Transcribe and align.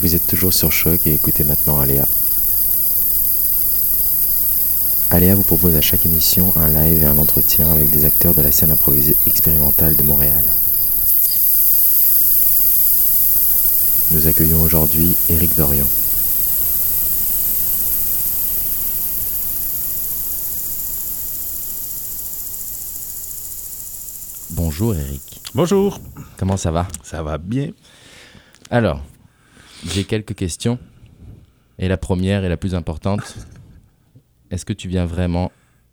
Vous 0.00 0.14
êtes 0.14 0.26
toujours 0.26 0.54
sur 0.54 0.72
Choc 0.72 1.06
et 1.06 1.12
écoutez 1.12 1.44
maintenant 1.44 1.78
Aléa. 1.78 2.08
Aléa 5.10 5.34
vous 5.34 5.42
propose 5.42 5.76
à 5.76 5.82
chaque 5.82 6.06
émission 6.06 6.54
un 6.56 6.68
live 6.68 7.02
et 7.02 7.06
un 7.06 7.18
entretien 7.18 7.70
avec 7.70 7.90
des 7.90 8.06
acteurs 8.06 8.32
de 8.32 8.40
la 8.40 8.50
scène 8.50 8.70
improvisée 8.70 9.14
expérimentale 9.26 9.96
de 9.96 10.02
Montréal. 10.02 10.42
Nous 14.12 14.26
accueillons 14.26 14.62
aujourd'hui 14.62 15.14
Éric 15.28 15.54
Dorion. 15.56 15.86
Bonjour 24.48 24.94
Eric. 24.94 25.42
Bonjour. 25.54 26.00
Comment 26.38 26.56
ça 26.56 26.70
va? 26.70 26.88
Ça 27.02 27.22
va 27.22 27.36
bien. 27.36 27.72
Alors, 28.70 29.02
j'ai 29.86 30.04
quelques 30.04 30.34
questions. 30.34 30.78
Et 31.78 31.88
la 31.88 31.96
première 31.96 32.44
et 32.44 32.48
la 32.48 32.56
plus 32.56 32.74
importante, 32.74 33.36
est-ce 34.50 34.64
que 34.64 34.72
tu 34.72 34.88
viens 34.88 35.06
vraiment 35.06 35.50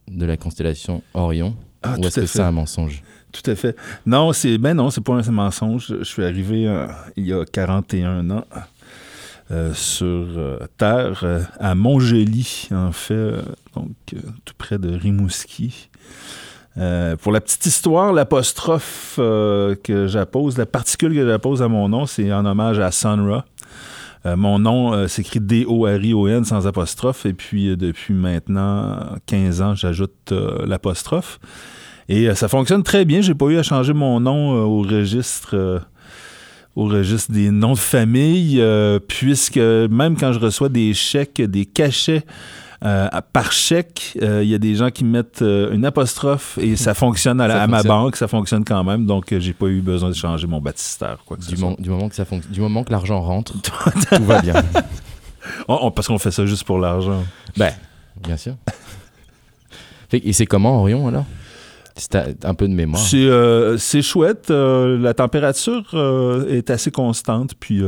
de 0.10 0.26
la 0.26 0.36
constellation 0.36 1.02
Orion 1.14 1.56
Ah, 1.82 1.96
ou 1.98 2.04
est-ce 2.04 2.20
que 2.22 2.26
c'est 2.26 2.42
un 2.42 2.52
mensonge? 2.52 3.04
Tout 3.32 3.50
à 3.50 3.56
fait. 3.56 3.76
Non, 4.06 4.34
c'est 4.34 4.58
ben 4.58 4.74
non, 4.74 4.90
c'est 4.90 5.02
pas 5.02 5.14
un 5.14 5.32
mensonge. 5.32 5.96
Je 6.00 6.04
suis 6.04 6.24
arrivé 6.24 6.68
euh, 6.68 6.88
il 7.16 7.28
y 7.28 7.34
a 7.34 7.46
41 7.46 8.30
ans 8.32 8.44
euh, 9.50 9.74
sur 9.74 10.06
euh, 10.08 10.60
Terre, 10.78 11.22
euh, 11.24 11.42
à 11.58 11.74
Montjely, 11.74 12.68
en 12.72 12.92
fait, 12.92 13.36
donc 13.76 13.92
tout 14.44 14.54
près 14.58 14.78
de 14.78 14.94
Rimouski. 14.94 15.90
Pour 17.22 17.32
la 17.32 17.42
petite 17.42 17.66
histoire, 17.66 18.14
l'apostrophe 18.14 19.14
que 19.18 20.06
j'appose, 20.08 20.60
la 20.60 20.68
particule 20.68 21.16
que 21.16 21.26
j'appose 21.26 21.64
à 21.64 21.68
mon 21.68 21.90
nom, 21.90 22.06
c'est 22.06 22.32
en 22.32 22.46
hommage 22.46 22.78
à 22.78 22.92
Sun 22.92 23.28
Ra. 23.28 23.38
Euh, 23.38 23.57
mon 24.36 24.60
nom 24.60 24.94
euh, 24.94 25.08
s'écrit 25.08 25.40
D-O-R-I-O-N 25.40 26.44
sans 26.46 26.68
apostrophe. 26.68 27.26
Et 27.26 27.34
puis, 27.34 27.70
euh, 27.70 27.76
depuis 27.76 28.14
maintenant 28.14 29.16
15 29.28 29.62
ans, 29.62 29.76
j'ajoute 29.76 30.32
euh, 30.32 30.66
l'apostrophe. 30.66 31.40
Et 32.10 32.28
euh, 32.28 32.36
ça 32.36 32.48
fonctionne 32.48 32.84
très 32.84 33.06
bien. 33.06 33.22
J'ai 33.22 33.36
pas 33.36 33.46
eu 33.48 33.58
à 33.58 33.64
changer 33.64 33.94
mon 33.94 34.20
nom 34.20 34.56
euh, 34.56 34.62
au 34.62 34.82
registre. 34.82 35.52
euh, 35.54 35.80
au 36.76 36.86
registre 36.86 37.32
des 37.32 37.50
noms 37.50 37.74
de 37.74 37.80
famille, 37.80 38.62
euh, 38.62 39.00
puisque 39.00 39.58
même 39.58 40.16
quand 40.16 40.32
je 40.32 40.38
reçois 40.38 40.70
des 40.70 40.94
chèques, 40.94 41.42
des 41.42 41.66
cachets 41.66 42.24
euh, 42.86 43.08
par 43.34 43.52
chèque, 43.52 44.18
euh, 44.22 44.44
il 44.44 44.50
y 44.50 44.54
a 44.56 44.58
des 44.60 44.76
gens 44.76 44.90
qui 44.92 45.04
mettent 45.04 45.42
euh, 45.42 45.74
une 45.74 45.86
apostrophe 45.86 46.58
et 46.62 46.76
ça 46.76 46.94
fonctionne 46.96 47.42
à, 47.42 47.48
la- 47.48 47.56
Ça 47.56 47.64
à 47.64 47.68
ma 47.68 47.84
banque, 47.84 48.16
ça 48.16 48.28
fonctionne 48.28 48.64
quand 48.64 48.84
même, 48.84 49.06
donc 49.06 49.34
j'ai 49.38 49.54
pas 49.54 49.66
eu 49.68 49.82
besoin 49.82 50.10
de 50.10 50.16
changer 50.16 50.46
mon 50.48 50.62
baptistère. 50.62 51.18
Quoi 51.26 51.38
que 51.38 51.44
ce 51.44 51.50
du, 51.50 51.58
soit. 51.58 51.70
mo- 51.70 51.76
du 51.80 51.90
moment 51.90 52.08
que 52.10 52.16
ça 52.16 52.26
fonctionne, 52.26 52.54
du 52.54 52.62
moment 52.62 52.84
que 52.84 52.92
l'argent 52.92 53.22
rentre, 53.22 53.54
tout 53.62 54.24
va 54.24 54.42
bien. 54.42 54.54
On- 55.68 55.80
on- 55.88 55.92
parce 55.92 56.08
qu'on 56.08 56.18
fait 56.20 56.32
ça 56.32 56.46
juste 56.46 56.66
pour 56.66 56.78
l'argent. 56.78 57.24
Ben, 57.56 57.72
bien 58.22 58.36
sûr. 58.38 58.56
Et 60.12 60.34
c'est 60.34 60.46
comment 60.46 60.80
Orion 60.80 61.08
alors? 61.08 61.26
C'est 61.96 62.16
un 62.46 62.54
peu 62.54 62.68
de 62.68 62.74
mémoire. 62.74 63.02
C'est 63.02 63.18
euh, 63.18 63.78
c'est 63.78 64.02
chouette. 64.04 64.52
euh, 64.52 65.00
la 65.00 65.14
température 65.16 65.84
euh, 65.96 66.48
est 66.48 66.70
assez 66.70 66.92
constante. 66.92 67.54
Puis 67.60 67.82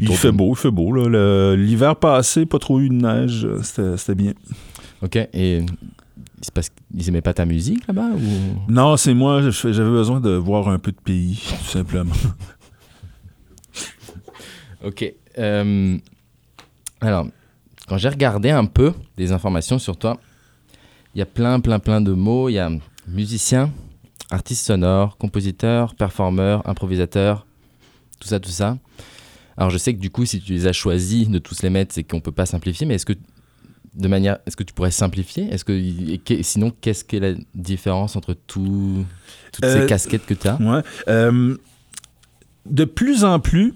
il 0.00 0.16
fait 0.16 0.28
de- 0.32 0.36
beau, 0.36 0.52
il 0.52 0.56
fait 0.56 0.70
beau. 0.70 0.92
L'hiver 1.56 1.96
passé, 1.96 2.46
pas 2.46 2.58
trop 2.58 2.80
eu 2.80 2.88
de 2.88 2.94
neige. 2.94 3.44
euh, 3.44 3.96
C'était 3.96 4.14
bien. 4.14 4.32
Ok. 5.02 5.16
Et 5.32 5.64
c'est 6.42 6.52
parce 6.54 6.68
qu'ils 6.70 7.08
aimaient 7.08 7.22
pas 7.22 7.34
ta 7.34 7.44
musique 7.44 7.86
là-bas 7.86 8.10
ou? 8.14 8.72
Non, 8.72 8.96
c'est 8.96 9.14
moi. 9.14 9.40
J'avais 9.50 9.90
besoin 9.90 10.20
de 10.20 10.30
voir 10.30 10.68
un 10.68 10.78
peu 10.78 10.92
de 10.92 11.00
pays, 11.00 11.42
tout 11.64 11.70
simplement. 11.70 12.14
Ok. 14.84 15.12
euh, 15.38 15.98
alors, 17.00 17.26
quand 17.88 17.98
j'ai 17.98 18.08
regardé 18.08 18.50
un 18.50 18.64
peu 18.64 18.92
des 19.16 19.32
informations 19.32 19.78
sur 19.78 19.96
toi, 19.96 20.18
il 21.14 21.18
y 21.18 21.22
a 21.22 21.26
plein, 21.26 21.60
plein, 21.60 21.78
plein 21.78 22.00
de 22.00 22.12
mots. 22.12 22.48
Il 22.48 22.52
y 22.54 22.58
a 22.58 22.70
musicien, 23.08 23.70
artiste 24.30 24.66
sonore, 24.66 25.16
compositeur, 25.16 25.94
performeur, 25.94 26.68
improvisateur, 26.68 27.46
tout 28.20 28.28
ça, 28.28 28.40
tout 28.40 28.50
ça. 28.50 28.76
Alors, 29.56 29.70
je 29.70 29.78
sais 29.78 29.94
que 29.94 29.98
du 30.00 30.10
coup, 30.10 30.24
si 30.26 30.40
tu 30.40 30.52
les 30.52 30.66
as 30.66 30.72
choisis 30.72 31.28
de 31.28 31.38
tous 31.38 31.62
les 31.62 31.70
mettre, 31.70 31.94
c'est 31.94 32.02
qu'on 32.04 32.20
peut 32.20 32.32
pas 32.32 32.46
simplifier. 32.46 32.86
Mais 32.86 32.94
est-ce 32.96 33.06
que 33.06 33.14
de 33.94 34.08
manière, 34.08 34.38
est-ce 34.46 34.56
que 34.56 34.62
tu 34.62 34.74
pourrais 34.74 34.90
simplifier? 34.90 35.48
Est-ce 35.50 35.64
que 35.64 35.80
sinon, 36.42 36.70
qu'est-ce 36.82 37.02
qu'est 37.04 37.20
la 37.20 37.32
différence 37.54 38.14
entre 38.16 38.34
tout, 38.34 39.04
toutes 39.52 39.64
ces 39.64 39.78
Euh, 39.78 39.86
casquettes 39.86 40.26
que 40.26 40.34
tu 40.34 40.46
as 40.48 40.56
Ouais. 40.60 40.82
Euh, 41.08 41.56
de 42.68 42.84
plus 42.84 43.24
en 43.24 43.38
plus, 43.40 43.72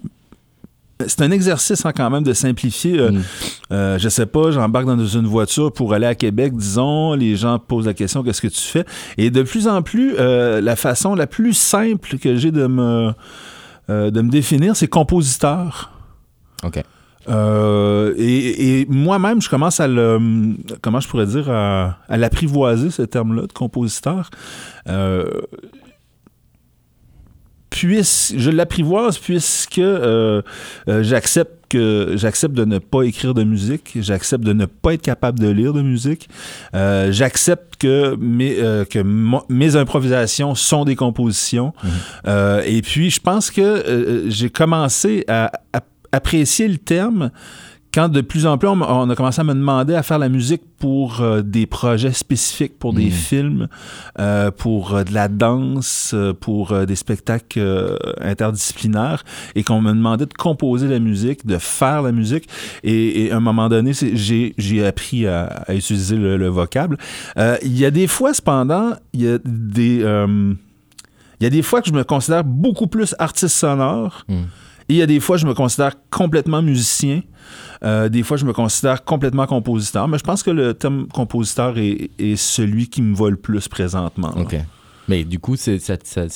c'est 1.07 1.21
un 1.23 1.31
exercice 1.31 1.83
hein, 1.87 1.91
quand 1.95 2.07
même 2.11 2.21
de 2.23 2.33
simplifier. 2.33 2.99
euh, 2.99 3.11
Mm. 3.11 3.21
Euh, 3.71 3.97
je 3.97 4.09
sais 4.09 4.27
pas, 4.27 4.51
j'embarque 4.51 4.85
dans 4.85 5.03
une 5.03 5.25
voiture 5.25 5.73
pour 5.73 5.93
aller 5.93 6.05
à 6.05 6.13
Québec, 6.13 6.55
disons, 6.55 7.13
les 7.15 7.35
gens 7.35 7.57
posent 7.57 7.87
la 7.87 7.95
question 7.95 8.21
qu'est-ce 8.21 8.41
que 8.41 8.47
tu 8.47 8.61
fais? 8.61 8.85
Et 9.17 9.31
de 9.31 9.41
plus 9.41 9.67
en 9.67 9.81
plus, 9.81 10.13
euh, 10.19 10.61
la 10.61 10.75
façon 10.75 11.15
la 11.15 11.25
plus 11.25 11.53
simple 11.53 12.19
que 12.19 12.35
j'ai 12.35 12.51
de 12.51 12.67
me 12.67 13.11
euh, 13.89 14.11
de 14.11 14.21
me 14.21 14.29
définir, 14.29 14.75
c'est 14.75 14.87
compositeur. 14.87 15.91
Ok. 16.63 16.83
Euh, 17.29 18.13
et, 18.17 18.81
et 18.81 18.85
moi-même, 18.89 19.41
je 19.41 19.49
commence 19.49 19.79
à 19.79 19.87
le 19.87 20.19
comment 20.81 20.99
je 20.99 21.07
pourrais 21.07 21.27
dire 21.27 21.51
à, 21.51 21.97
à 22.09 22.17
l'apprivoiser 22.17 22.89
ce 22.89 23.03
terme-là 23.03 23.43
de 23.43 23.53
compositeur. 23.53 24.31
Euh, 24.87 25.25
puisse, 27.87 28.33
je 28.37 28.51
l'apprivoise 28.51 29.17
puisque 29.17 29.79
euh, 29.79 30.41
euh, 30.87 31.03
j'accepte 31.03 31.65
que 31.69 32.13
j'accepte 32.15 32.53
de 32.53 32.65
ne 32.65 32.79
pas 32.79 33.03
écrire 33.03 33.33
de 33.33 33.43
musique, 33.43 33.93
j'accepte 33.95 34.43
de 34.43 34.53
ne 34.53 34.65
pas 34.65 34.93
être 34.93 35.01
capable 35.01 35.39
de 35.39 35.47
lire 35.47 35.73
de 35.73 35.81
musique, 35.81 36.29
euh, 36.75 37.11
j'accepte 37.11 37.77
que 37.77 38.15
mes 38.19 38.57
euh, 38.59 38.85
que 38.85 38.99
mes 39.49 39.75
improvisations 39.75 40.53
sont 40.53 40.85
des 40.85 40.95
compositions, 40.95 41.73
Mhm. 41.83 41.89
Euh, 42.27 42.61
et 42.65 42.81
puis 42.81 43.09
je 43.09 43.19
pense 43.19 43.49
que 43.49 44.25
j'ai 44.27 44.49
commencé 44.49 45.23
à, 45.27 45.51
à 45.73 45.81
apprécier 46.11 46.67
le 46.67 46.77
terme 46.77 47.31
quand 47.93 48.09
de 48.09 48.21
plus 48.21 48.45
en 48.45 48.57
plus 48.57 48.67
on, 48.69 49.09
a 49.09 49.15
commencé 49.15 49.41
à 49.41 49.43
me 49.43 49.53
demander 49.53 49.95
à 49.95 50.03
faire 50.03 50.19
la 50.19 50.29
musique 50.29 50.61
pour 50.79 51.21
euh, 51.21 51.41
des 51.41 51.65
projets 51.65 52.13
spécifiques, 52.13 52.79
pour 52.79 52.93
des 52.93 53.05
Mhm. 53.05 53.11
films, 53.11 53.67
euh, 54.19 54.49
pour 54.49 54.95
euh, 54.95 55.03
de 55.03 55.13
la 55.13 55.27
danse, 55.27 56.15
pour 56.39 56.73
des 56.85 56.95
spectacles 56.95 57.97
interdisciplinaires, 58.19 59.23
et 59.55 59.63
qu'on 59.63 59.81
me 59.81 59.91
demandait 59.91 60.25
de 60.25 60.33
composer 60.33 60.87
la 60.87 60.99
musique, 60.99 61.45
de 61.45 61.57
faire 61.57 62.01
la 62.01 62.11
musique. 62.11 62.47
Et, 62.83 63.25
et 63.25 63.31
à 63.31 63.37
un 63.37 63.39
moment 63.39 63.69
donné, 63.69 63.91
j'ai 63.93 64.85
appris 64.85 65.27
à, 65.27 65.43
à 65.45 65.73
utiliser 65.75 66.15
le, 66.15 66.37
le 66.37 66.47
vocable. 66.47 66.97
Il 67.37 67.77
y 67.77 67.85
a 67.85 67.91
des 67.91 68.07
fois, 68.07 68.33
cependant, 68.33 68.93
il 69.13 69.21
y 69.21 69.27
a 69.27 69.37
des... 69.43 69.99
il 71.39 71.43
y 71.43 71.45
a 71.45 71.49
des 71.49 71.61
fois 71.61 71.81
que 71.81 71.89
je 71.89 71.93
me 71.93 72.03
considère 72.03 72.43
beaucoup 72.43 72.87
plus 72.87 73.15
artiste 73.19 73.55
sonore. 73.57 74.23
Mm. 74.27 74.33
Et 74.89 74.95
il 74.95 74.97
y 74.97 75.01
a 75.01 75.07
des 75.07 75.19
fois, 75.19 75.37
je 75.37 75.45
me 75.45 75.53
considère 75.53 75.93
complètement 76.09 76.61
musicien. 76.61 77.21
Euh, 77.83 78.09
des 78.09 78.23
fois, 78.23 78.37
je 78.37 78.45
me 78.45 78.53
considère 78.53 79.03
complètement 79.03 79.47
compositeur. 79.47 80.07
Mais 80.07 80.17
je 80.17 80.23
pense 80.23 80.43
que 80.43 80.51
le 80.51 80.73
terme 80.73 81.07
compositeur 81.07 81.77
est, 81.77 82.11
est 82.19 82.35
celui 82.35 82.87
qui 82.89 83.01
me 83.01 83.15
va 83.15 83.29
le 83.29 83.37
plus 83.37 83.67
présentement. 83.67 84.31
là. 84.35 84.41
Ok. 84.41 84.55
Mais 85.07 85.23
du 85.23 85.39
coup, 85.39 85.55
c'est 85.55 85.79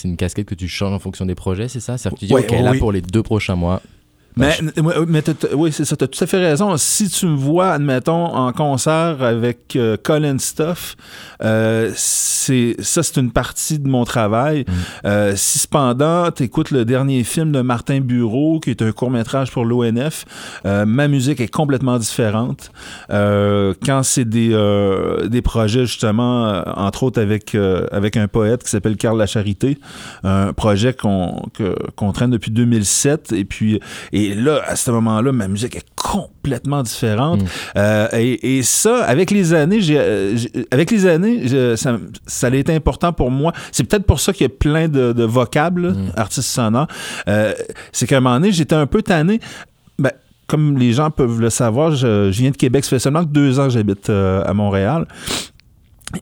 une 0.04 0.18
casquette 0.18 0.48
que 0.48 0.56
tu 0.56 0.68
changes 0.68 0.94
en 0.94 1.00
fonction 1.00 1.26
des 1.26 1.36
projets, 1.36 1.68
c'est 1.68 1.80
ça? 1.80 1.98
C'est-à-dire 1.98 2.16
que 2.16 2.20
tu 2.20 2.26
dis, 2.26 2.34
Ouais, 2.34 2.46
OK, 2.46 2.64
là, 2.64 2.74
pour 2.78 2.92
les 2.92 3.02
deux 3.02 3.24
prochains 3.24 3.56
mois. 3.56 3.82
Mais, 4.38 4.54
mais, 5.08 5.24
oui, 5.54 5.72
c'est 5.72 5.86
ça, 5.86 5.96
tu 5.96 6.04
as 6.04 6.08
tout 6.08 6.24
à 6.24 6.28
fait 6.28 6.38
raison. 6.46 6.76
Si 6.78 7.10
tu 7.10 7.26
me 7.26 7.36
vois, 7.36 7.72
admettons, 7.72 8.26
en 8.36 8.52
concert 8.52 9.24
avec 9.24 9.76
euh, 9.76 9.96
Colin 10.02 10.38
Stuff, 10.40 10.96
euh, 11.44 11.92
c'est 11.96 12.76
ça, 12.80 13.02
c'est 13.02 13.18
une 13.20 13.32
partie 13.32 13.80
de 13.80 13.88
mon 13.88 14.04
travail. 14.04 14.66
Mm. 14.68 14.72
Euh, 15.08 15.34
si 15.36 15.60
cependant, 15.60 16.30
tu 16.32 16.44
écoutes 16.44 16.72
le 16.72 16.84
dernier 16.86 17.24
film 17.24 17.52
de 17.52 17.62
Martin 17.62 18.02
Bureau, 18.02 18.60
qui 18.60 18.72
est 18.72 18.82
un 18.82 18.92
court-métrage 18.92 19.52
pour 19.52 19.64
l'ONF, 19.66 20.26
euh, 20.66 20.86
ma 20.86 21.08
musique 21.08 21.40
est 21.40 21.48
complètement 21.48 21.98
différente. 21.98 22.72
Euh, 23.12 23.74
quand 23.86 24.04
c'est 24.04 24.26
des, 24.26 24.50
euh, 24.52 25.28
des 25.28 25.42
projets, 25.42 25.86
justement, 25.86 26.62
entre 26.76 27.04
autres 27.04 27.22
avec, 27.22 27.56
euh, 27.56 27.88
avec 27.92 28.18
un 28.18 28.28
poète 28.28 28.64
qui 28.64 28.70
s'appelle 28.70 28.98
Carl 28.98 29.18
Lacharité, 29.18 29.78
un 30.24 30.52
projet 30.54 30.94
qu'on 30.94 31.44
que- 31.54 31.76
qu'on 31.96 32.12
traîne 32.12 32.32
depuis 32.32 32.52
2007, 32.52 33.32
et 33.32 33.46
puis 33.46 33.80
et 34.12 34.25
là, 34.34 34.62
à 34.66 34.76
ce 34.76 34.90
moment-là, 34.92 35.32
ma 35.32 35.48
musique 35.48 35.76
est 35.76 35.86
complètement 35.96 36.82
différente. 36.84 37.44
Mm. 37.44 37.48
Euh, 37.78 38.08
et, 38.14 38.58
et 38.58 38.64
ça, 38.64 39.04
avec 39.04 39.30
les 39.32 39.54
années, 39.54 39.82
j'ai, 39.82 39.98
euh, 40.00 40.36
avec 40.72 40.90
les 40.92 41.06
années, 41.06 41.48
je- 41.48 41.76
ça, 41.76 41.98
ça 42.26 42.48
a 42.48 42.56
été 42.56 42.74
important 42.74 43.12
pour 43.14 43.30
moi. 43.30 43.52
C'est 43.72 43.84
peut-être 43.84 44.06
pour 44.06 44.20
ça 44.20 44.32
qu'il 44.34 44.46
y 44.46 44.50
a 44.50 44.54
plein 44.58 44.88
de, 44.88 45.12
de 45.14 45.24
vocables, 45.24 45.92
Mm. 45.92 46.12
artistes 46.16 46.48
sonores. 46.50 46.88
Euh, 47.28 47.54
c'est 47.92 48.08
qu'à 48.08 48.18
un 48.18 48.22
moment 48.22 48.36
donné, 48.40 48.52
j'étais 48.52 48.76
un 48.76 48.88
peu 48.88 49.02
tanné. 49.02 49.40
Ben, 50.00 50.12
comme 50.48 50.78
les 50.78 50.94
gens 50.94 51.10
peuvent 51.12 51.42
le 51.42 51.50
savoir, 51.50 51.92
je, 51.96 52.32
je 52.32 52.42
viens 52.42 52.52
de 52.52 52.58
Québec. 52.58 52.84
Ça 52.86 52.92
fait 52.92 53.00
seulement 53.00 53.24
deux 53.24 53.60
ans 53.60 53.66
que 53.66 53.74
j'habite 53.74 54.10
euh, 54.10 54.44
à 54.46 54.54
Montréal. 54.54 55.06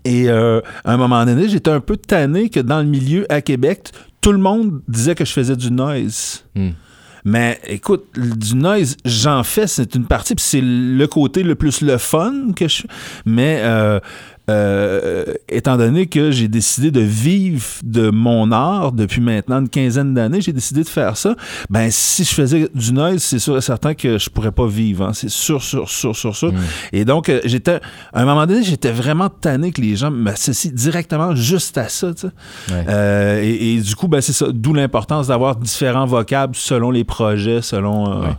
Et 0.06 0.30
euh, 0.30 0.62
à 0.86 0.94
un 0.94 0.98
moment 0.98 1.24
donné, 1.26 1.50
j'étais 1.50 1.70
un 1.70 1.82
peu 1.82 1.98
tanné 1.98 2.50
que 2.50 2.60
dans 2.60 2.80
le 2.80 2.86
milieu 2.88 3.26
à 3.32 3.42
Québec, 3.42 3.92
tout 4.22 4.32
le 4.32 4.38
monde 4.38 4.82
disait 4.88 5.14
que 5.14 5.26
je 5.26 5.32
faisais 5.34 5.56
du 5.56 5.70
noise. 5.72 6.46
Hmm. 6.56 6.70
Mais 7.26 7.60
écoute, 7.68 8.06
du 8.18 8.56
noise, 8.56 8.98
j'en 9.06 9.44
fais, 9.44 9.68
c'est 9.68 9.96
une 9.96 10.06
partie, 10.06 10.36
puis 10.36 10.46
c'est 10.46 10.62
le 10.62 11.06
côté 11.08 11.44
le 11.44 11.56
plus 11.56 11.82
le 11.82 11.98
fun 11.98 12.52
que 12.56 12.68
je 12.68 12.84
Mais 13.26 13.60
euh, 13.62 14.00
euh, 14.50 15.26
étant 15.50 15.78
donné 15.78 16.08
que 16.08 16.32
j'ai 16.32 16.48
décidé 16.48 16.92
de 16.92 17.00
vivre 17.00 17.64
de 17.84 18.10
mon 18.10 18.52
art 18.52 18.92
depuis 18.92 19.22
maintenant 19.22 19.60
une 19.62 19.70
quinzaine 19.70 20.14
d'années, 20.14 20.42
j'ai 20.42 20.52
décidé 20.54 20.84
de 20.84 20.90
faire 20.90 21.16
ça. 21.18 21.36
Ben, 21.70 21.90
si 21.92 22.24
je 22.24 22.34
faisais 22.34 22.70
du 22.74 22.94
noise, 22.94 23.22
c'est 23.22 23.40
sûr 23.40 23.58
et 23.58 23.62
certain 23.62 23.94
que 23.94 24.18
je 24.18 24.30
pourrais 24.30 24.52
pas 24.52 24.68
vivre. 24.68 25.06
Hein. 25.06 25.14
C'est 25.14 25.30
sûr, 25.30 25.64
sûr, 25.64 25.90
sûr, 25.90 26.16
sûr, 26.16 26.36
sûr. 26.36 26.52
Mm. 26.52 26.58
Et 26.92 27.06
donc, 27.06 27.30
euh, 27.30 27.40
j'étais, 27.46 27.80
à 28.12 28.22
un 28.22 28.26
moment 28.26 28.46
donné, 28.46 28.64
j'étais 28.64 28.92
vraiment 28.92 29.30
tanné 29.30 29.72
que 29.72 29.82
les 29.82 29.96
gens 29.96 30.12
m'associent 30.12 30.72
directement 30.74 31.36
juste 31.36 31.78
à 31.78 31.88
ça. 31.90 32.08
Ouais. 32.08 32.86
Euh, 32.90 33.42
et, 33.42 33.76
et 33.76 33.82
du 33.82 33.96
coup, 33.96 34.08
ben, 34.08 34.22
c'est 34.22 34.34
ça. 34.34 34.48
D'où 34.52 34.74
l'importance 34.74 35.28
d'avoir 35.28 35.56
différents 35.56 36.06
vocables 36.06 36.56
selon 36.56 36.92
les 36.92 37.04
projets, 37.04 37.62
selon. 37.62 38.12
euh, 38.12 38.24
Ouais. 38.24 38.30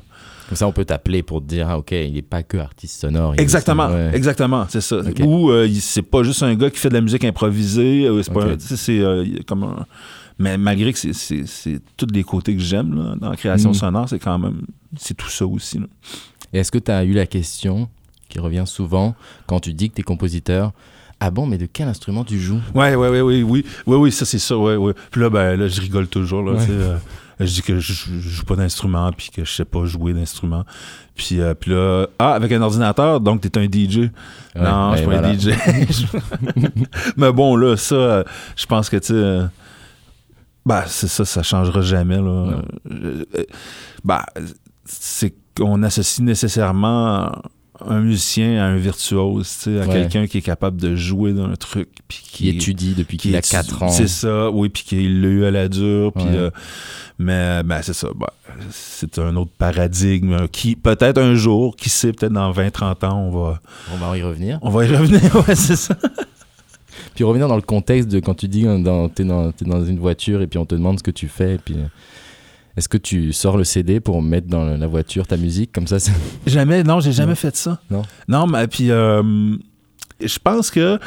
Comme 0.49 0.57
ça, 0.57 0.67
on 0.69 0.73
peut 0.73 0.85
t'appeler 0.85 1.23
pour 1.23 1.41
te 1.41 1.47
dire, 1.47 1.69
ah, 1.69 1.79
OK, 1.79 1.93
il 1.93 2.13
n'est 2.13 2.23
pas 2.23 2.43
que 2.43 2.57
artiste 2.59 3.01
sonore. 3.01 3.35
Exactement, 3.39 3.89
ouais. 3.89 4.11
exactement, 4.15 4.67
c'est 4.69 4.81
ça. 4.81 5.01
Ou 5.25 5.51
euh, 5.51 5.69
c'est 5.81 6.03
pas 6.03 6.23
juste 6.23 6.43
un 6.43 6.55
gars 6.55 6.71
qui 6.71 6.79
fait 6.79 6.91
de 6.91 6.95
la 6.95 7.01
musique 7.01 7.25
improvisée, 7.25 8.07
euh, 8.07 8.23
c'est 8.23 8.33
pas, 8.33 8.45
Ok. 8.45 8.53
un- 8.53 8.57
tu 8.57 8.67
sais, 8.67 8.77
c'est 8.77 9.01
euh, 9.01 9.25
comme 9.47 9.63
un- 9.65 9.87
mais 10.39 10.59
malgré 10.59 10.93
que 10.93 10.99
c'est- 10.99 11.81
tous 11.97 12.07
les 12.13 12.25
côtés 12.25 12.55
que 12.55 12.61
j'aime 12.63 13.17
dans 13.21 13.31
la 13.31 13.37
création 13.37 13.71
Mm. 13.71 13.75
sonore, 13.75 14.09
c'est 14.09 14.19
quand 14.19 14.39
même 14.39 14.63
c'est 14.99 15.15
tout 15.17 15.29
ça 15.31 15.47
aussi. 15.47 15.81
est-ce 16.53 16.71
que 16.71 16.79
tu 16.79 16.91
as 16.91 17.05
eu 17.05 17.13
la 17.13 17.27
question 17.27 17.89
qui 18.29 18.39
revient 18.39 18.65
souvent 18.67 19.15
quand 19.47 19.61
tu 19.61 19.73
dis 19.73 19.91
que 19.91 19.95
tu 19.97 20.01
es 20.01 20.05
compositeur 20.05 20.73
Ah 21.21 21.31
bon, 21.31 21.47
mais 21.47 21.57
de 21.59 21.67
quel 21.67 21.89
instrument 21.89 22.25
tu 22.25 22.39
joues? 22.39 22.61
Ouais, 22.75 22.95
ouais, 22.97 23.09
ouais, 23.09 23.21
oui, 23.23 23.43
oui, 23.45 23.65
oui, 23.87 23.97
oui, 23.97 24.13
ça 24.13 24.25
c'est 24.27 24.39
ça, 24.41 24.59
ouais, 24.59 24.77
ouais. 24.77 24.93
Puis 25.11 25.21
là, 25.21 25.31
ben 25.31 25.57
là, 25.59 25.69
je 25.69 25.81
rigole 25.81 26.07
toujours 26.09 26.43
là. 26.43 26.53
Ouais. 26.55 26.67
euh, 26.69 26.97
je 27.41 27.47
dis 27.47 27.63
que 27.63 27.79
je, 27.79 27.93
je 27.93 28.29
joue 28.29 28.45
pas 28.45 28.57
d'instrument, 28.57 29.11
puis 29.13 29.31
que 29.31 29.45
je 29.45 29.53
sais 29.53 29.65
pas 29.65 29.85
jouer 29.85 30.13
d'instrument. 30.13 30.65
Puis, 31.15 31.41
euh, 31.41 31.55
puis 31.55 31.71
là, 31.71 32.07
ah, 32.19 32.35
avec 32.35 32.51
un 32.53 32.63
ordinateur, 32.63 33.21
donc 33.21 33.41
t'es 33.41 33.57
un 33.59 33.65
DJ. 33.65 34.11
non, 34.57 34.93
je 34.93 34.99
suis 34.99 35.07
ben 35.07 35.21
pas 35.21 35.21
voilà. 35.21 35.29
un 35.29 35.35
DJ. 35.35 35.51
Mais 37.17 37.33
bon, 37.33 37.57
là, 37.57 37.77
ça, 37.77 37.95
euh, 37.95 38.25
je 38.57 38.67
pense 38.67 38.89
que, 38.89 38.97
tu 38.97 39.07
sais, 39.09 39.15
euh, 39.15 39.47
bah, 40.67 40.85
c'est 40.87 41.09
ça, 41.09 41.25
ça 41.25 41.43
changera 41.43 41.83
jamais, 41.83 42.21
là. 42.21 42.63
Euh, 42.91 43.25
bah, 44.05 44.27
c'est 44.85 45.35
qu'on 45.57 45.83
associe 45.83 46.25
nécessairement 46.25 47.31
un 47.81 48.01
musicien 48.01 48.63
à 48.63 48.67
un 48.67 48.77
virtuose, 48.77 49.49
tu 49.49 49.55
sais, 49.65 49.81
à 49.81 49.87
Ouais. 49.87 49.93
quelqu'un 49.95 50.27
qui 50.27 50.39
est 50.39 50.43
capable 50.43 50.81
de 50.81 50.95
jouer 50.95 51.33
d'un 51.33 51.55
truc, 51.57 51.89
puis 52.09 52.23
Qui 52.25 52.49
étudie 52.49 52.95
depuis 52.95 53.17
qu'il 53.17 53.35
a 53.35 53.41
étudie- 53.41 53.51
4 53.51 53.83
ans. 53.83 53.89
C'est 53.89 54.07
ça, 54.09 54.51
oui, 54.51 54.69
puis 54.69 54.85
qu'il 54.85 55.21
l'a 55.23 55.29
eu 55.29 55.45
à 55.45 55.51
la 55.51 55.69
dure, 55.69 56.13
puis... 56.13 56.25
Ouais. 56.25 56.31
euh, 56.37 56.51
mais 57.19 57.63
ben, 57.65 57.81
c'est 57.83 57.93
ça, 57.95 58.09
bah, 58.15 58.33
c'est 58.71 59.19
un 59.19 59.35
autre 59.37 59.51
paradigme 59.59 60.47
qui, 60.49 60.77
peut-être 60.77 61.19
un 61.19 61.35
jour, 61.35 61.75
qui 61.77 61.89
sait, 61.91 62.13
peut-être 62.13 62.33
dans 62.33 62.51
20-30 62.53 63.05
ans, 63.07 63.19
on 63.21 63.31
va, 63.31 63.61
On 63.93 63.97
va 63.97 64.17
y 64.19 64.23
revenir. 64.23 64.59
on 64.63 64.71
va 64.71 64.85
y 64.85 64.95
revenir, 64.97 65.21
ouais, 65.49 65.55
c'est 65.55 65.77
ça. 65.77 65.97
Puis 67.15 67.23
revenir 67.25 67.47
dans 67.49 67.57
le 67.57 67.63
contexte 67.63 68.09
de 68.09 68.19
quand 68.21 68.35
tu 68.35 68.49
dis 68.49 68.63
que 68.63 68.83
dans, 68.83 69.09
t'es 69.09 69.25
dans, 69.25 69.53
t'es 69.53 69.65
dans 69.65 69.85
une 69.85 69.99
voiture 69.99 70.43
et 70.43 70.47
puis 70.49 70.59
on 70.59 70.67
te 70.67 70.75
demande 70.75 70.99
ce 70.99 71.03
que 71.05 71.11
tu 71.13 71.29
fais. 71.29 71.55
Et 71.55 71.59
puis, 71.59 71.77
est-ce 72.77 72.89
que 72.89 72.97
tu 72.99 73.33
sors 73.33 73.57
le 73.57 73.65
CD 73.65 74.01
pour 74.01 74.21
mettre 74.23 74.49
dans 74.49 74.65
la 74.65 74.87
voiture 74.87 75.27
ta 75.27 75.37
musique 75.37 75.73
comme 75.73 75.87
ça 75.87 75.97
Jamais, 76.47 76.83
non, 76.83 77.01
j'ai 77.01 77.13
jamais 77.13 77.31
Non. 77.31 77.37
fait 77.37 77.55
ça. 77.57 77.81
Non. 77.91 78.03
Non, 78.29 78.47
mais 78.47 78.67
puis 78.67 78.91
euh, 78.91 79.57
je 80.21 80.39
pense 80.43 80.71
que 80.71 80.99